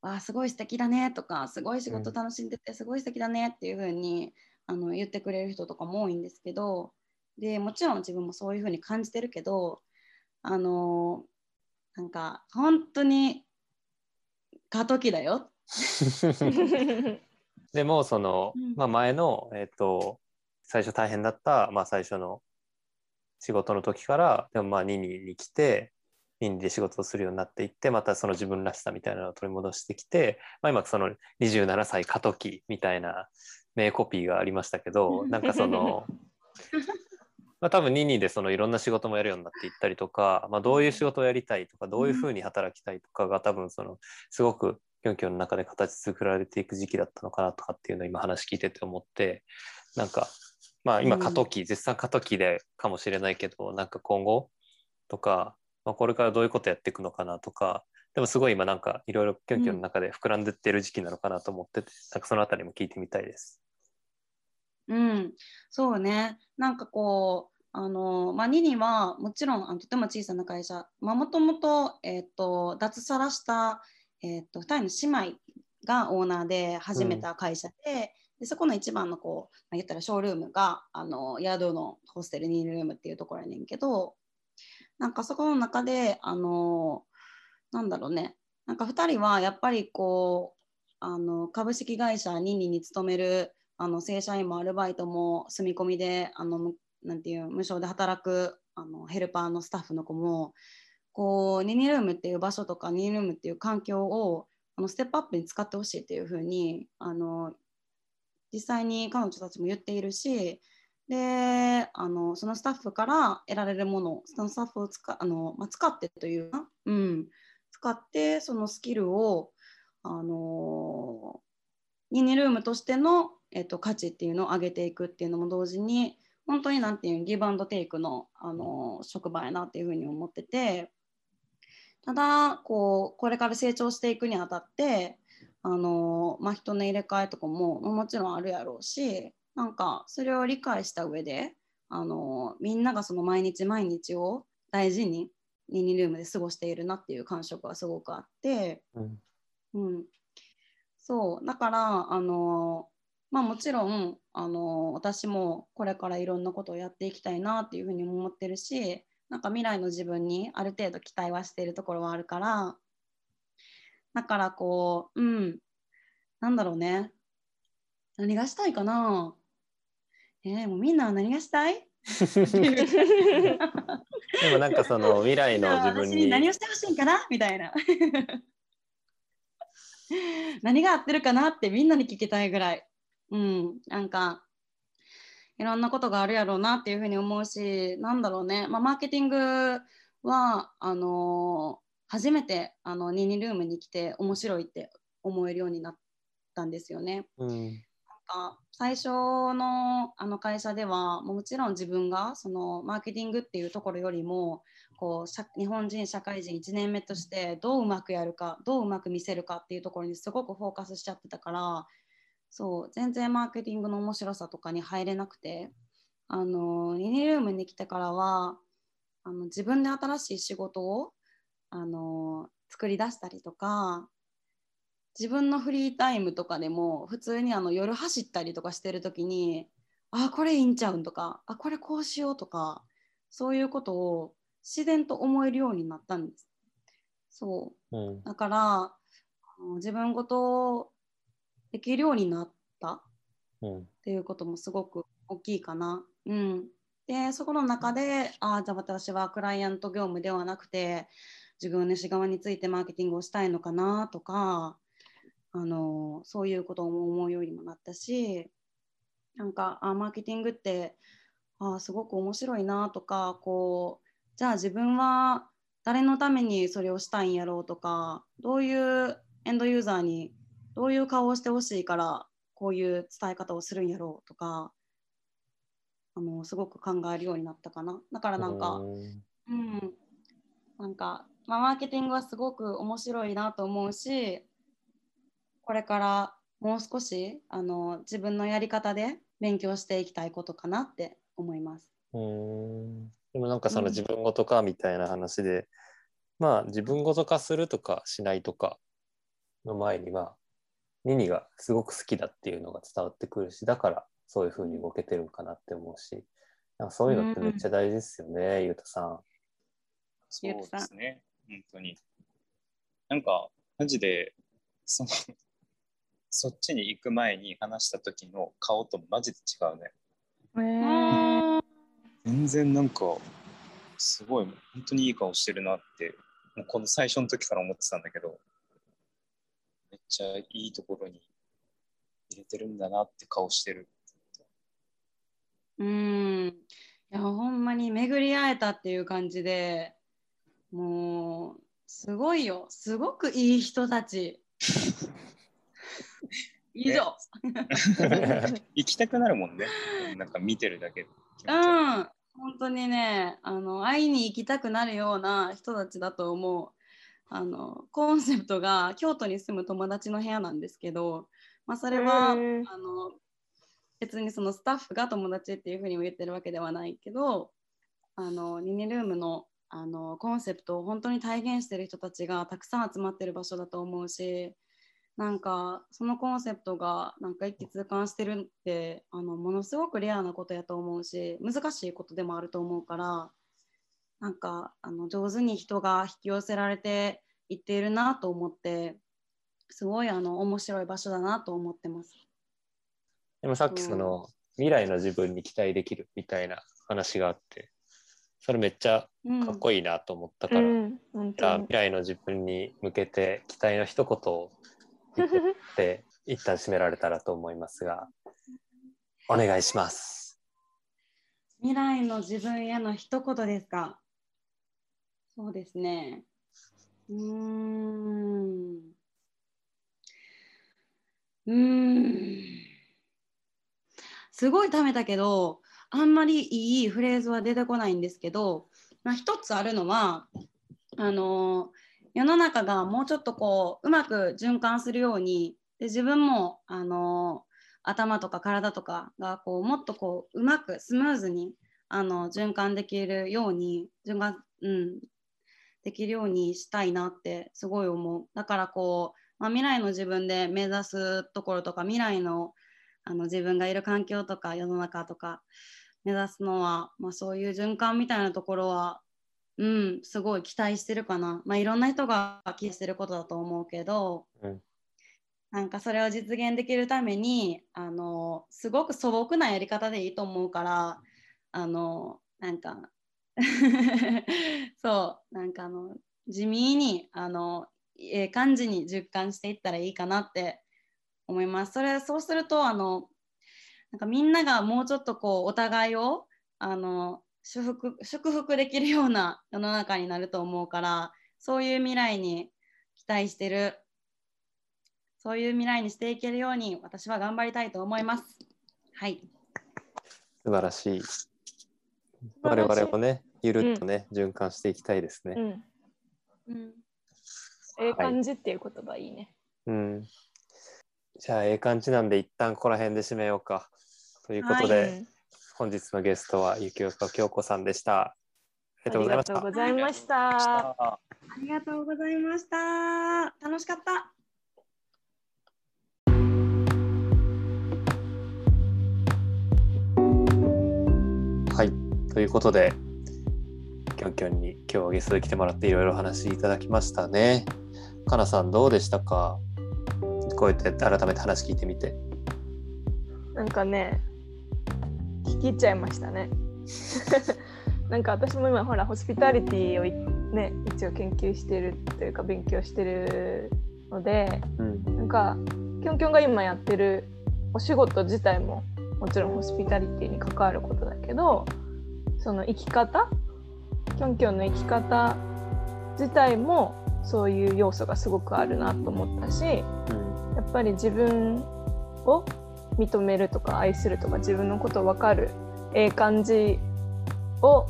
[0.03, 4.33] わあすごい素敵だねとかすごい仕事楽しんでてすごい素敵だねっていう風に
[4.67, 6.93] あに言ってくれる人とかも多いんですけど
[7.39, 9.81] でもちろん自分もそういう風に感じてるけど
[10.43, 11.25] あの
[11.97, 13.45] なんか本当に
[14.69, 15.51] 過渡期だよ。
[17.73, 20.19] でもその、まあ、前の、えーと、
[20.63, 22.43] 最初大変だった、まあ、最初の
[23.39, 25.93] 仕事の時からでもまあニニに来て
[26.41, 31.11] ニニで仕事をするようになっていってまたその自分らしさみたいなのを取り戻してきて、まあ、今その
[31.41, 33.29] 27歳過渡期みたいな
[33.75, 36.07] 名コピーがありましたけど なんかその
[37.59, 49.43] まあ、多分ニニでそのいろんな仕事もやるようになっていったりとか、まあ、どういう仕事をやりたいとかどういうふうに働きたいとかが多分そのすごくキョンキョンの中で形作られていく時期だったのかなとかっていうのを今話聞いてて思って
[49.97, 50.29] なんか
[50.87, 54.51] まあ今過渡期、絶賛過渡期でかもしれないけどなんか今後
[55.09, 55.57] とか、
[55.87, 57.85] まあ、これからどういうことやっていくのかなとか
[58.17, 63.61] でもすごい今なんかいろいろキョンキョンの中で膨らんでってる時期なのかなと思ってて、なんかそのあたりも聞いてみたいです。
[64.89, 65.33] うん、
[65.69, 66.39] そうね。
[66.57, 73.83] なんかこう、あのまあ、ニニはもちろんあのとても小さな会社、もともと,、えーと、脱サラした、
[74.23, 75.39] えーと、2人の姉妹
[75.87, 78.01] がオーナーで始めた会社でうん、
[78.41, 84.15] でそこの一番のこう、まあ、言ったらショールームがあの宿のホステルニールームっていうところやねんけど
[84.99, 87.05] なんかそこの中であの
[87.73, 88.37] なんだろうね。
[88.67, 90.57] なんか2人はやっぱりこう
[91.01, 96.73] あの株式会社ニニに勤めるあの正社員もアルバイトも住み込みであの
[97.03, 100.53] なんていう無償で働くあのヘルパーのスタッフの子も
[101.13, 107.53] こうニニルームっていう場所とかニニルームっていう環境をあのステップアップに使ってほしいっていうふうにあの
[108.53, 110.61] 実際に彼女たちも言っているし
[111.09, 117.27] であのそのスタッフから得られるものそのスタッフを使あの、まあ、使ってというか、うん、
[117.71, 119.51] 使ってそのスキルを
[120.03, 121.41] あの
[122.11, 130.91] ニニルームとしてのえっと、価値っていうのを上げていくっていうのも同時に本当になんていうギブアンドテイクのあの職場やなっていうふうに思ってて
[132.05, 135.19] ただこうこれから成長していくにあたって
[135.63, 141.55] あの、まあ、人の入れ替えとかももちろんあるやろうしなんかそれを理解した上で
[141.89, 145.31] あのみんながその毎日毎日を大事に
[145.69, 149.19] ニニルームで過ごしているなっていう感触がすごくあって、うん、
[149.75, 150.05] うん、
[150.99, 151.45] そう。
[151.45, 152.89] だからあの
[153.33, 162.77] まあ、もちろんあの私もこれからいろんなことをやっていきたいなっていうふうに思ってるしなんか未来の自分にある程度期待はしているところはあるから
[164.15, 165.59] だからこううん。
[166.41, 167.13] なんだろうね。
[168.17, 169.35] 何がしたいかな？
[170.49, 171.75] えー、もうみんなは何がしたい？
[171.75, 173.59] で
[174.53, 176.29] もなんかその未来の自分に。
[176.29, 177.73] 何をしてほしいんかなみたいな
[180.63, 182.87] 何が合ってるかなってみんなに聞きたいぐらい。
[183.33, 184.45] うん、なんか
[185.59, 189.81] いろんなことがあるやろうなっていうふうに思うしなんだろうね、まあ、マーケティング
[190.23, 194.91] はあの初めてあのニニルームに来て面白いって
[195.25, 195.97] 思えるようになっ
[196.55, 197.27] たんですよね。
[197.39, 197.83] うん
[198.27, 204.63] か最初のあの会社ではもちろん自分がそのマーケティングっていうところよりも
[204.99, 211.87] こう日本人社会人1年目としてどううまくやるかどううまく見せるかっていうところにすごくフォーカスしちゃってたから
[212.51, 215.71] そう全然マーケティングの面白さとかに入れなくて
[216.29, 218.59] あのユニルームに来てからは
[219.25, 221.13] あの自分で新しい仕事を
[221.71, 224.09] あの作り出したりとか
[225.19, 229.67] 自分のフリータイムとかでも普通にあの夜走ったりとかしてる時に
[230.11, 232.83] あこれいいんちゃうんとかあこれこうしようとか
[233.31, 236.49] そういうことを自然と思えるようになったんです。
[237.31, 238.93] そう、うん、だから
[239.77, 240.91] 自分ごと
[241.73, 243.01] できるようになったっ
[244.03, 246.05] ていうこともすごく大きいかな。
[246.27, 246.65] うん、
[247.07, 251.09] でそこの中であじゃあ私はクライアント業務ではなくて
[251.63, 254.77] 自分の主側についてマーケティングをしたいのかなとか
[255.63, 258.51] あのそういうことを思うようにもなったし
[259.37, 260.97] なんかあマーケティングって
[261.59, 265.49] あすごく面白いなとかこうじゃあ自分は
[265.85, 270.33] 誰のためにそれをしたいんやろうとかどういうエンドユーザーに
[270.75, 274.73] どういう顔をしてほしいからこういう伝え方をするんやろうとか
[276.15, 278.01] あのすごく考えるようになったかな。
[278.13, 278.81] だからなんか
[279.49, 279.95] うん。
[280.79, 284.45] なんか、まあ、マーケティングはすごく面白いなと思うし
[285.67, 291.91] これからもう少しあの自分のやり方で勉強していきたいことかなって思います。
[292.15, 295.65] うんでもなんかその自分ごと化みたいな話で、うん、
[296.39, 298.79] まあ自分ごと化するとかしないとか
[299.65, 300.37] の前には
[301.05, 306.25] ミニがすごく好きだっていうのが伝わってくるしだからそういうふうに動けてるんかなって思うし
[306.79, 309.21] なんかそういうのってめっちゃ大事ですよね、うん、ゆうたさん。
[310.29, 311.99] そうですね本当に。
[313.09, 313.49] なんか
[313.79, 314.33] マジで
[314.85, 315.11] その
[316.39, 319.91] そっちに行く前に話した時の顔とマジで違うね。
[320.59, 321.63] えー、
[322.27, 323.17] 全然なんか
[323.97, 326.15] すごい本当にいい顔してるなって
[326.55, 328.39] もうこの最初の時から思ってたんだけど
[329.91, 331.23] めっちゃいいところに
[332.31, 333.89] 入れてるんだなって顔してる。
[335.79, 336.53] うんい
[337.13, 339.95] やほんまに巡り会えたっていう感じで
[340.71, 344.43] もうすごいよすごくいい人たち
[346.77, 347.17] 以上
[348.75, 349.67] 行きたくなるもんね。
[350.17, 352.09] なんか見てるだけうん。
[352.39, 356.69] 本当にねあの会いに行きたくなるような人たちだと思う。
[357.29, 361.29] あのコンセプトが京都に住む友達の部屋なんですけど、
[361.67, 362.67] まあ、それはあの
[363.99, 367.51] 別にそのスタッフが友達っていうふうにも言ってるわけではないけど
[368.15, 374.55] あのニニルームのあのコンセプトを本当に体現してる人たちがたくさん集まってる場所だと思うし
[375.17, 383.31] なんかそのコンセプトがなんか一気通貫してるってあのものすごくレアなことやと思うし難しいことでもあると思うから
[384.21, 388.97] なんかあの上手に人が引き寄せられていっているなと思って
[389.71, 392.13] すごいあの面白い場所だなと思ってます。
[393.43, 397.71] でもさっきその、未来の自分に期待できるみたいな話があって
[398.41, 399.07] それめっちゃ
[399.45, 404.51] かっこいいなと思ったから、うんうん、未来の自分に向けて期待の一言を
[405.17, 405.31] 言っ
[405.77, 408.09] て一旦締められたらと思いますが
[409.29, 410.41] お願いします。
[411.59, 413.99] 未来の自分への一言ですか？
[415.37, 416.25] そうですね。
[417.09, 418.81] うん。
[421.47, 422.43] うん。
[424.33, 425.61] すごいためたけど
[425.91, 426.47] あんまり
[426.81, 428.67] いいフレーズは出てこないんですけど、
[429.03, 430.27] まあ、一つあるのは
[430.99, 431.71] あの
[432.17, 437.43] 世の中がもうちょっとこううまく循環するようにで自分もあの
[437.83, 441.53] 頭とか体とかがこうもっとこううまくスムーズに
[441.91, 444.99] あの循環できるように循環、うん、
[445.85, 448.25] できるようにしたいなってすごい思う。
[448.35, 452.55] だからこう、まあ、未来の自分で目指すところとか未来の
[453.05, 455.43] あの自分がいる環境とか世の中とか
[456.05, 459.03] 目指すのは、まあ、そういう循環みたいなところは
[459.59, 464.61] うんすごい期待してるかな、まあ、いろんな人が期待してることだと思うけど、うん、
[465.51, 471.01] なんかそれを実現できるためにあのすごく素朴なやり方でいいと思うから
[471.53, 472.91] あのなんか
[474.83, 475.97] そうなんかあの
[476.29, 477.67] 地味にあの
[477.99, 480.61] ええ感じに実感していったらいいかなって
[481.27, 481.73] 思います。
[481.73, 483.09] それそうするとあの
[483.91, 486.27] なんかみんながもうちょっとこうお互いを
[486.59, 492.51] あの祝福祝福できるような世の中になると思うからそういう未来に
[492.97, 493.79] 期待してる
[495.19, 498.39] そういう未来にしていけるように私は頑張りたいと思います。
[498.95, 499.21] はい。
[500.45, 501.03] 素晴らしい。
[502.43, 505.35] 我々もね、ゆるっとね、うん、循環していきたいですね。
[505.37, 506.55] うん。
[506.55, 506.73] うん、
[507.81, 509.29] ええ感じっていう言葉いいね。
[509.67, 510.07] うん。
[511.19, 513.69] じゃあ、ええ感じなんで、一旦ここら辺で締めようか。
[514.27, 515.07] ということで、はい、
[515.59, 518.15] 本日のゲストは雪岡京子さんでした。
[518.85, 520.77] ありがとうございました。
[520.77, 520.99] あ
[521.41, 522.59] りがとうございました。
[522.59, 523.47] ありがとうございました。
[523.49, 524.13] 楽しかった。
[531.55, 531.73] はい、
[532.13, 532.75] ということで、
[533.97, 537.47] きょんきょんに今日はゲストで来てもらっていろいろ話いただきましたね。
[538.07, 539.39] かなさんどうでしたか？
[540.37, 541.95] こうやって改めて話聞いてみて。
[543.33, 544.03] なんかね、
[545.27, 546.31] 聞き入っちゃいましたね。
[547.91, 553.51] なんか私も今ほらホスピタリティをね一応研究してるというか勉強してる
[553.91, 555.37] ので、うん、なんか
[555.83, 557.09] きょんきょんが今やってる
[557.55, 558.65] お仕事自体も
[559.01, 561.45] もちろんホスピタリティに関わることだけど
[562.19, 563.09] その生き方
[563.97, 565.17] きょんきょんの生き方
[565.93, 566.75] 自体も
[567.05, 569.63] そういう要素がすごくあるなと思ったしや
[570.43, 571.37] っぱり自分
[572.05, 572.25] を
[572.79, 575.31] 認めるとか愛するとか自分のこと分かる
[575.75, 576.59] ええ感じ
[577.43, 577.67] を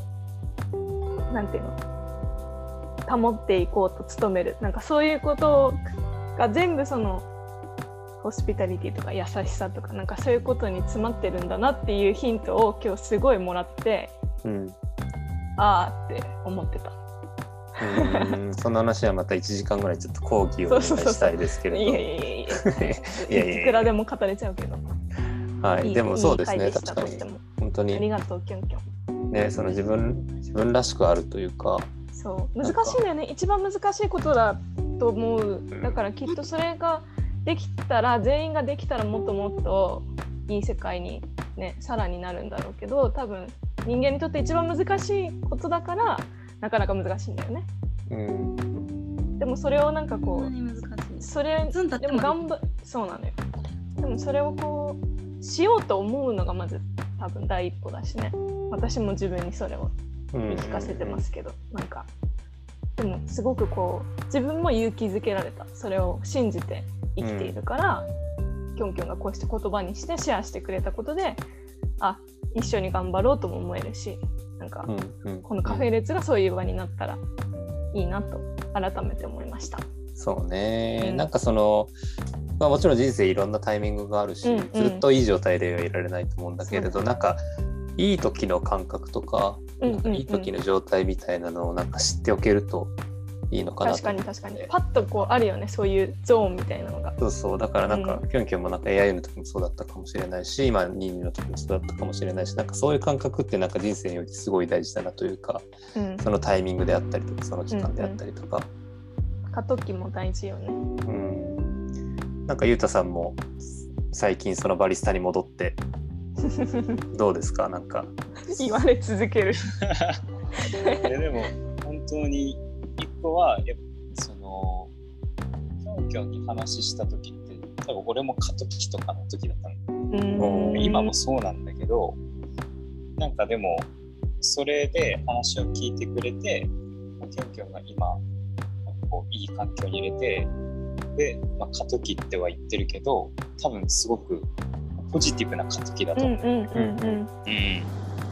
[1.33, 1.87] なんていうの
[3.09, 5.73] 保っていこうと努めるなんかそういうこと
[6.37, 7.23] が全部その
[8.23, 14.09] ホスピタリティとか優しさとかなんかそういうことに詰まってるんだなっていうヒントを今日すごいもらって、
[14.43, 14.75] うん、
[15.57, 16.91] ああって思ってた。
[17.79, 21.83] うんその話はまた1時間ぐらいちょっと講義をお願いしたいですけれど。
[21.85, 22.19] いやいやい
[23.29, 24.77] やいや いくらでも語れちゃうけど。
[25.61, 27.17] はい、でもそうですね、確かに。
[27.59, 27.95] 本当に。
[27.95, 29.31] ありがとう、キョンキョン。
[29.31, 31.77] ね、その自分、自分らしくあるというか。
[32.11, 33.23] そう、難しいんだよね。
[33.23, 34.59] 一番難しいことだ
[34.99, 35.61] と思う。
[35.81, 37.01] だからきっとそれが
[37.43, 40.03] できたら、全員ができたらもっともっと
[40.49, 41.21] いい世界に
[41.55, 43.47] ね、さらになるんだろうけど、多分
[43.85, 46.17] 人間にとって一番難しいことだから、
[46.59, 47.63] なかなか難しいんだよね。
[48.11, 53.33] うん、でもそれをなんかこう、それでも頑張そうなのよ。
[53.95, 56.81] でもそれをこうしようと思うのがまず
[57.19, 58.31] 多分第一歩だしね。
[58.69, 59.89] 私も自分にそれを
[60.33, 62.05] 言い聞かせてますけど、うん、なんか
[62.97, 66.83] でもすごくこう自分も勇気づけられたそれを信じて
[67.15, 68.05] 生きているから、
[68.39, 71.35] うん、きょんきょんがこうして言葉にしてシェアしてくれたことで
[71.99, 72.17] あ
[72.55, 74.17] 一緒に頑張ろうとも思えるし
[74.59, 74.85] なんか、
[75.43, 77.17] このカフェ列がそういう場になったら
[77.93, 78.39] いいなと
[78.73, 79.77] 改めて思いました。
[80.15, 81.87] そうね、うん、なんかその、
[82.59, 87.37] まあ、もちろん人生いろんなタイミングがあるし、うんうん、ずっといい状態ではいられないと思うんだけれど、なんか
[87.97, 92.87] いい時の感覚とか,、なんかいい時の状態みたいなのをなんか知っておけると
[93.49, 94.59] いいのかな確かに確かに。
[94.67, 97.13] パッとこうあるよねそういうゾーンみたいなのが。
[97.17, 105.61] そうそうだからなんか、うん、キョンキョンもなんか AI の時もそうだったかもしれないし今ニーニの時もそうだったかもしれないしなんかそういう感覚ってなんか人生においてすごい大事だなというか、
[105.95, 110.67] うん、そのタイミングであったりとかその時間であったりとか、うんうん、過渡期も大事よね。
[110.67, 111.56] うん
[112.47, 113.35] なんかゆうたさんも
[114.13, 115.75] 最近そのバリスタに戻って
[117.17, 117.67] どうですか？
[117.67, 118.05] なんか。
[118.59, 119.53] 言われ続ける。
[121.03, 121.41] でも
[121.83, 122.51] 本当に
[122.99, 123.77] 一個はやっ
[124.17, 124.87] ぱその
[125.83, 129.69] キョンキョンに話した時って多分俺も過渡期とかの時だった
[130.21, 130.75] の。
[130.77, 132.13] 今もそうなんだけど
[133.17, 133.75] なんかでも
[134.39, 136.61] それで話を聞いてくれて
[137.31, 138.07] キョンキョンが今
[139.09, 140.47] こういい環境に入れて
[141.15, 143.31] で、まあ、過渡期っては言ってるけど
[143.61, 144.41] 多分すごく
[145.11, 146.39] ポジティブな過渡期だと思う。
[146.45, 147.27] うん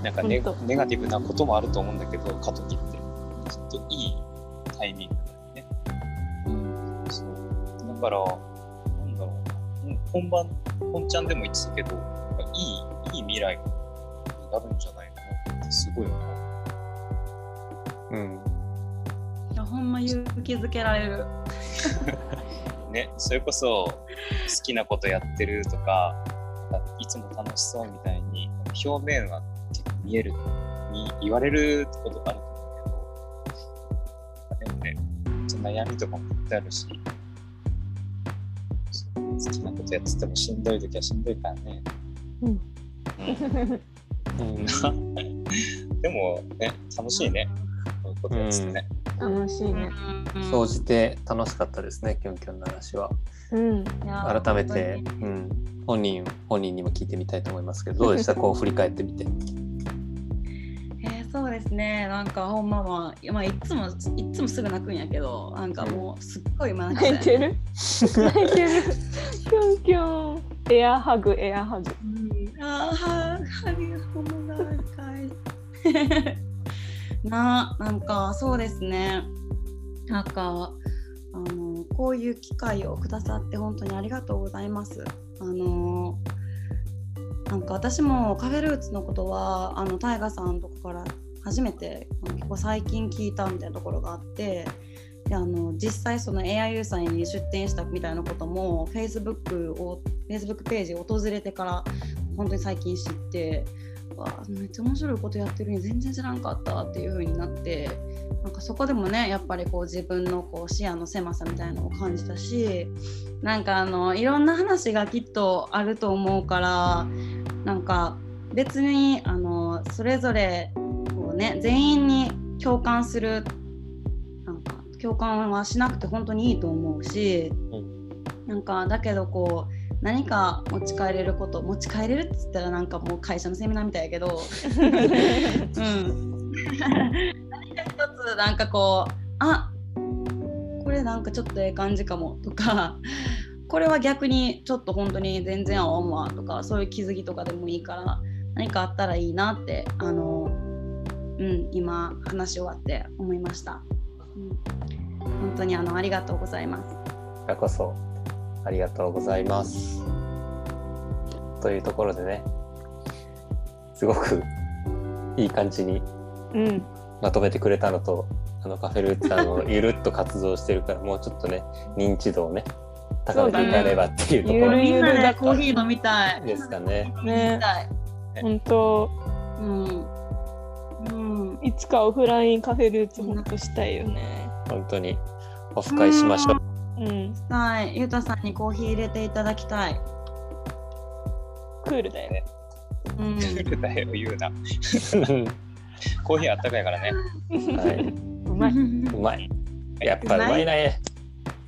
[0.03, 2.97] なんかネネガティブなこともあると思うんだけど過渡期って
[3.49, 4.15] きっといい
[4.77, 5.65] タイミングだよね。
[6.45, 9.33] うん、そうだから、なんだろ
[9.85, 10.47] うな、本番、
[10.91, 11.95] 本ちゃんでも言ってたけど、
[12.53, 13.63] いいいい未来に
[14.51, 16.15] なるんじゃないかなってすごい思
[18.11, 18.15] う。
[18.15, 18.39] うん。
[19.53, 21.25] いや、ほんま勇気づけられる。
[22.95, 26.15] ね、それこそ好きなことやってるとか、
[26.97, 28.49] いつも楽しそうみたいに
[28.85, 32.39] 表面は結構見えるに言われることがある
[35.49, 36.87] と悩みとかもいっぱいあるし、
[39.13, 41.83] 好きなことやっててもしんどい時はしんどいからね。
[42.43, 42.61] うん。
[44.39, 44.65] うん、
[46.01, 47.49] でもね、楽しいね。
[48.03, 48.87] こういうことやってね。
[49.19, 49.89] 楽しいね。
[50.51, 53.09] 総じて楽しかったですね、きょんきょんの話は。
[53.51, 55.49] うん、改めて、うん、
[55.85, 58.33] 本人本人にも聞いてみたいと思いますけど、どうでした？
[58.35, 59.25] こう振り返ってみて。
[61.31, 62.07] そうですね。
[62.07, 67.55] なんかほんまは、まあ、いつもいつもすぐ泣くんやけどなんかもうすっごい今泣いてる。
[68.15, 68.83] 泣いてる？
[69.43, 70.41] キョンキョン
[70.71, 76.54] エアハグエアハグ、うん、ああハグほんまかい
[77.29, 79.23] ななんかそうですね。
[80.07, 80.71] なんか
[81.33, 85.03] あのこういう機会をくださって本当にありがとうございます。
[85.39, 86.17] あの
[87.49, 91.03] なんか私もカフェルーツのことはあのタイガさんとかから
[91.43, 94.65] 初めて結構最近聞いたみたいなところがあって
[95.27, 101.83] であの実際その AIU さんに出店したみたいなことも Facebook を Facebook ページを訪れてから
[102.37, 103.65] 本当に最近知って
[104.15, 107.89] わめっちゃ面白いことやってるのに全然知らんかったっていう風になって
[108.43, 112.87] なんかそこでもねやっぱりこう自分のこう視野の狭さみたいなのを感じたし
[113.41, 117.07] なんかあのいろんな話がきっとあると思うから
[117.63, 118.17] なんか
[118.53, 120.71] 別にあのそれぞれ
[121.35, 123.43] ね全員に共感する
[124.45, 128.09] なんか共感はしなくて本当にいいと思うし、うん、
[128.47, 134.41] なんかだけどこう何か持ち帰れること持ち帰れるって言ったらなんかもう会社のセミナーみたいやけど、
[134.77, 134.79] う
[135.81, 139.71] ん、何か一つなんかこうあ
[140.95, 142.97] れなんかちょっとええ感じかもとか
[143.67, 148.21] これは逆にちょっと本当に全然合わんわとかそういう気づきとかでもいいから
[148.55, 150.49] 何かあったらいいなってあの
[151.37, 153.83] うん今話し終わって思いました、
[154.35, 154.49] うん、
[155.19, 156.95] 本当にあのありがとうございます。
[156.95, 158.14] こちらこそ
[158.65, 160.01] ありがとうございます。
[161.61, 162.43] というところでね、
[163.93, 164.43] すごく
[165.37, 166.01] いい感じに
[166.53, 166.83] うん。
[167.21, 168.25] まとめてくれたのと、
[168.63, 171.63] あのカフェルーツさんのゆるっと活動してるから、 もうちょっとね、
[171.95, 172.63] 認知度をね、
[173.25, 177.13] 高めていかればっていうところゆるみんなゆるコーヒー飲みたいですかね。
[177.23, 177.59] ね
[178.41, 179.09] 本当
[179.59, 180.05] うん
[181.11, 184.49] うんいつかオフラインカフェルーツ本当したいよね。
[184.69, 185.17] 本当に
[185.75, 186.74] オフ会しましょう。
[186.97, 187.33] うん。
[187.49, 189.99] はい、ゆうたさんにコーヒー入れていただきたい。
[191.85, 192.43] クールだよね。
[193.17, 194.49] うん、クールだよ、言うな。
[196.23, 197.11] コーヒーあったかいからね。
[197.51, 198.13] はい、
[198.45, 198.73] うまい。
[198.73, 199.49] うまい。
[200.01, 200.99] やっぱうまいね。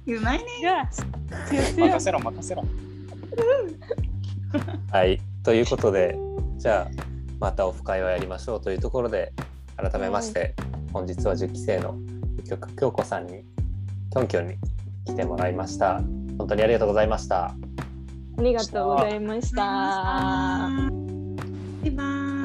[0.07, 0.45] うまいね。
[1.77, 2.63] 任せろ、任せろ。
[4.91, 6.17] はい、ということで、
[6.57, 6.91] じゃあ、
[7.39, 9.33] またオフ会をやりましょうというところで、
[9.75, 10.55] 改めまして、
[10.93, 11.95] 本日は10期生の
[12.47, 13.43] 曲京子さんに、
[14.11, 14.55] きょんきょんに
[15.07, 16.01] 来てもらいました。
[16.37, 17.45] 本当にありがとうございました。
[17.45, 19.61] ありがとうございました。
[19.61, 20.89] バ
[21.83, 22.03] イバ
[22.33, 22.36] イ。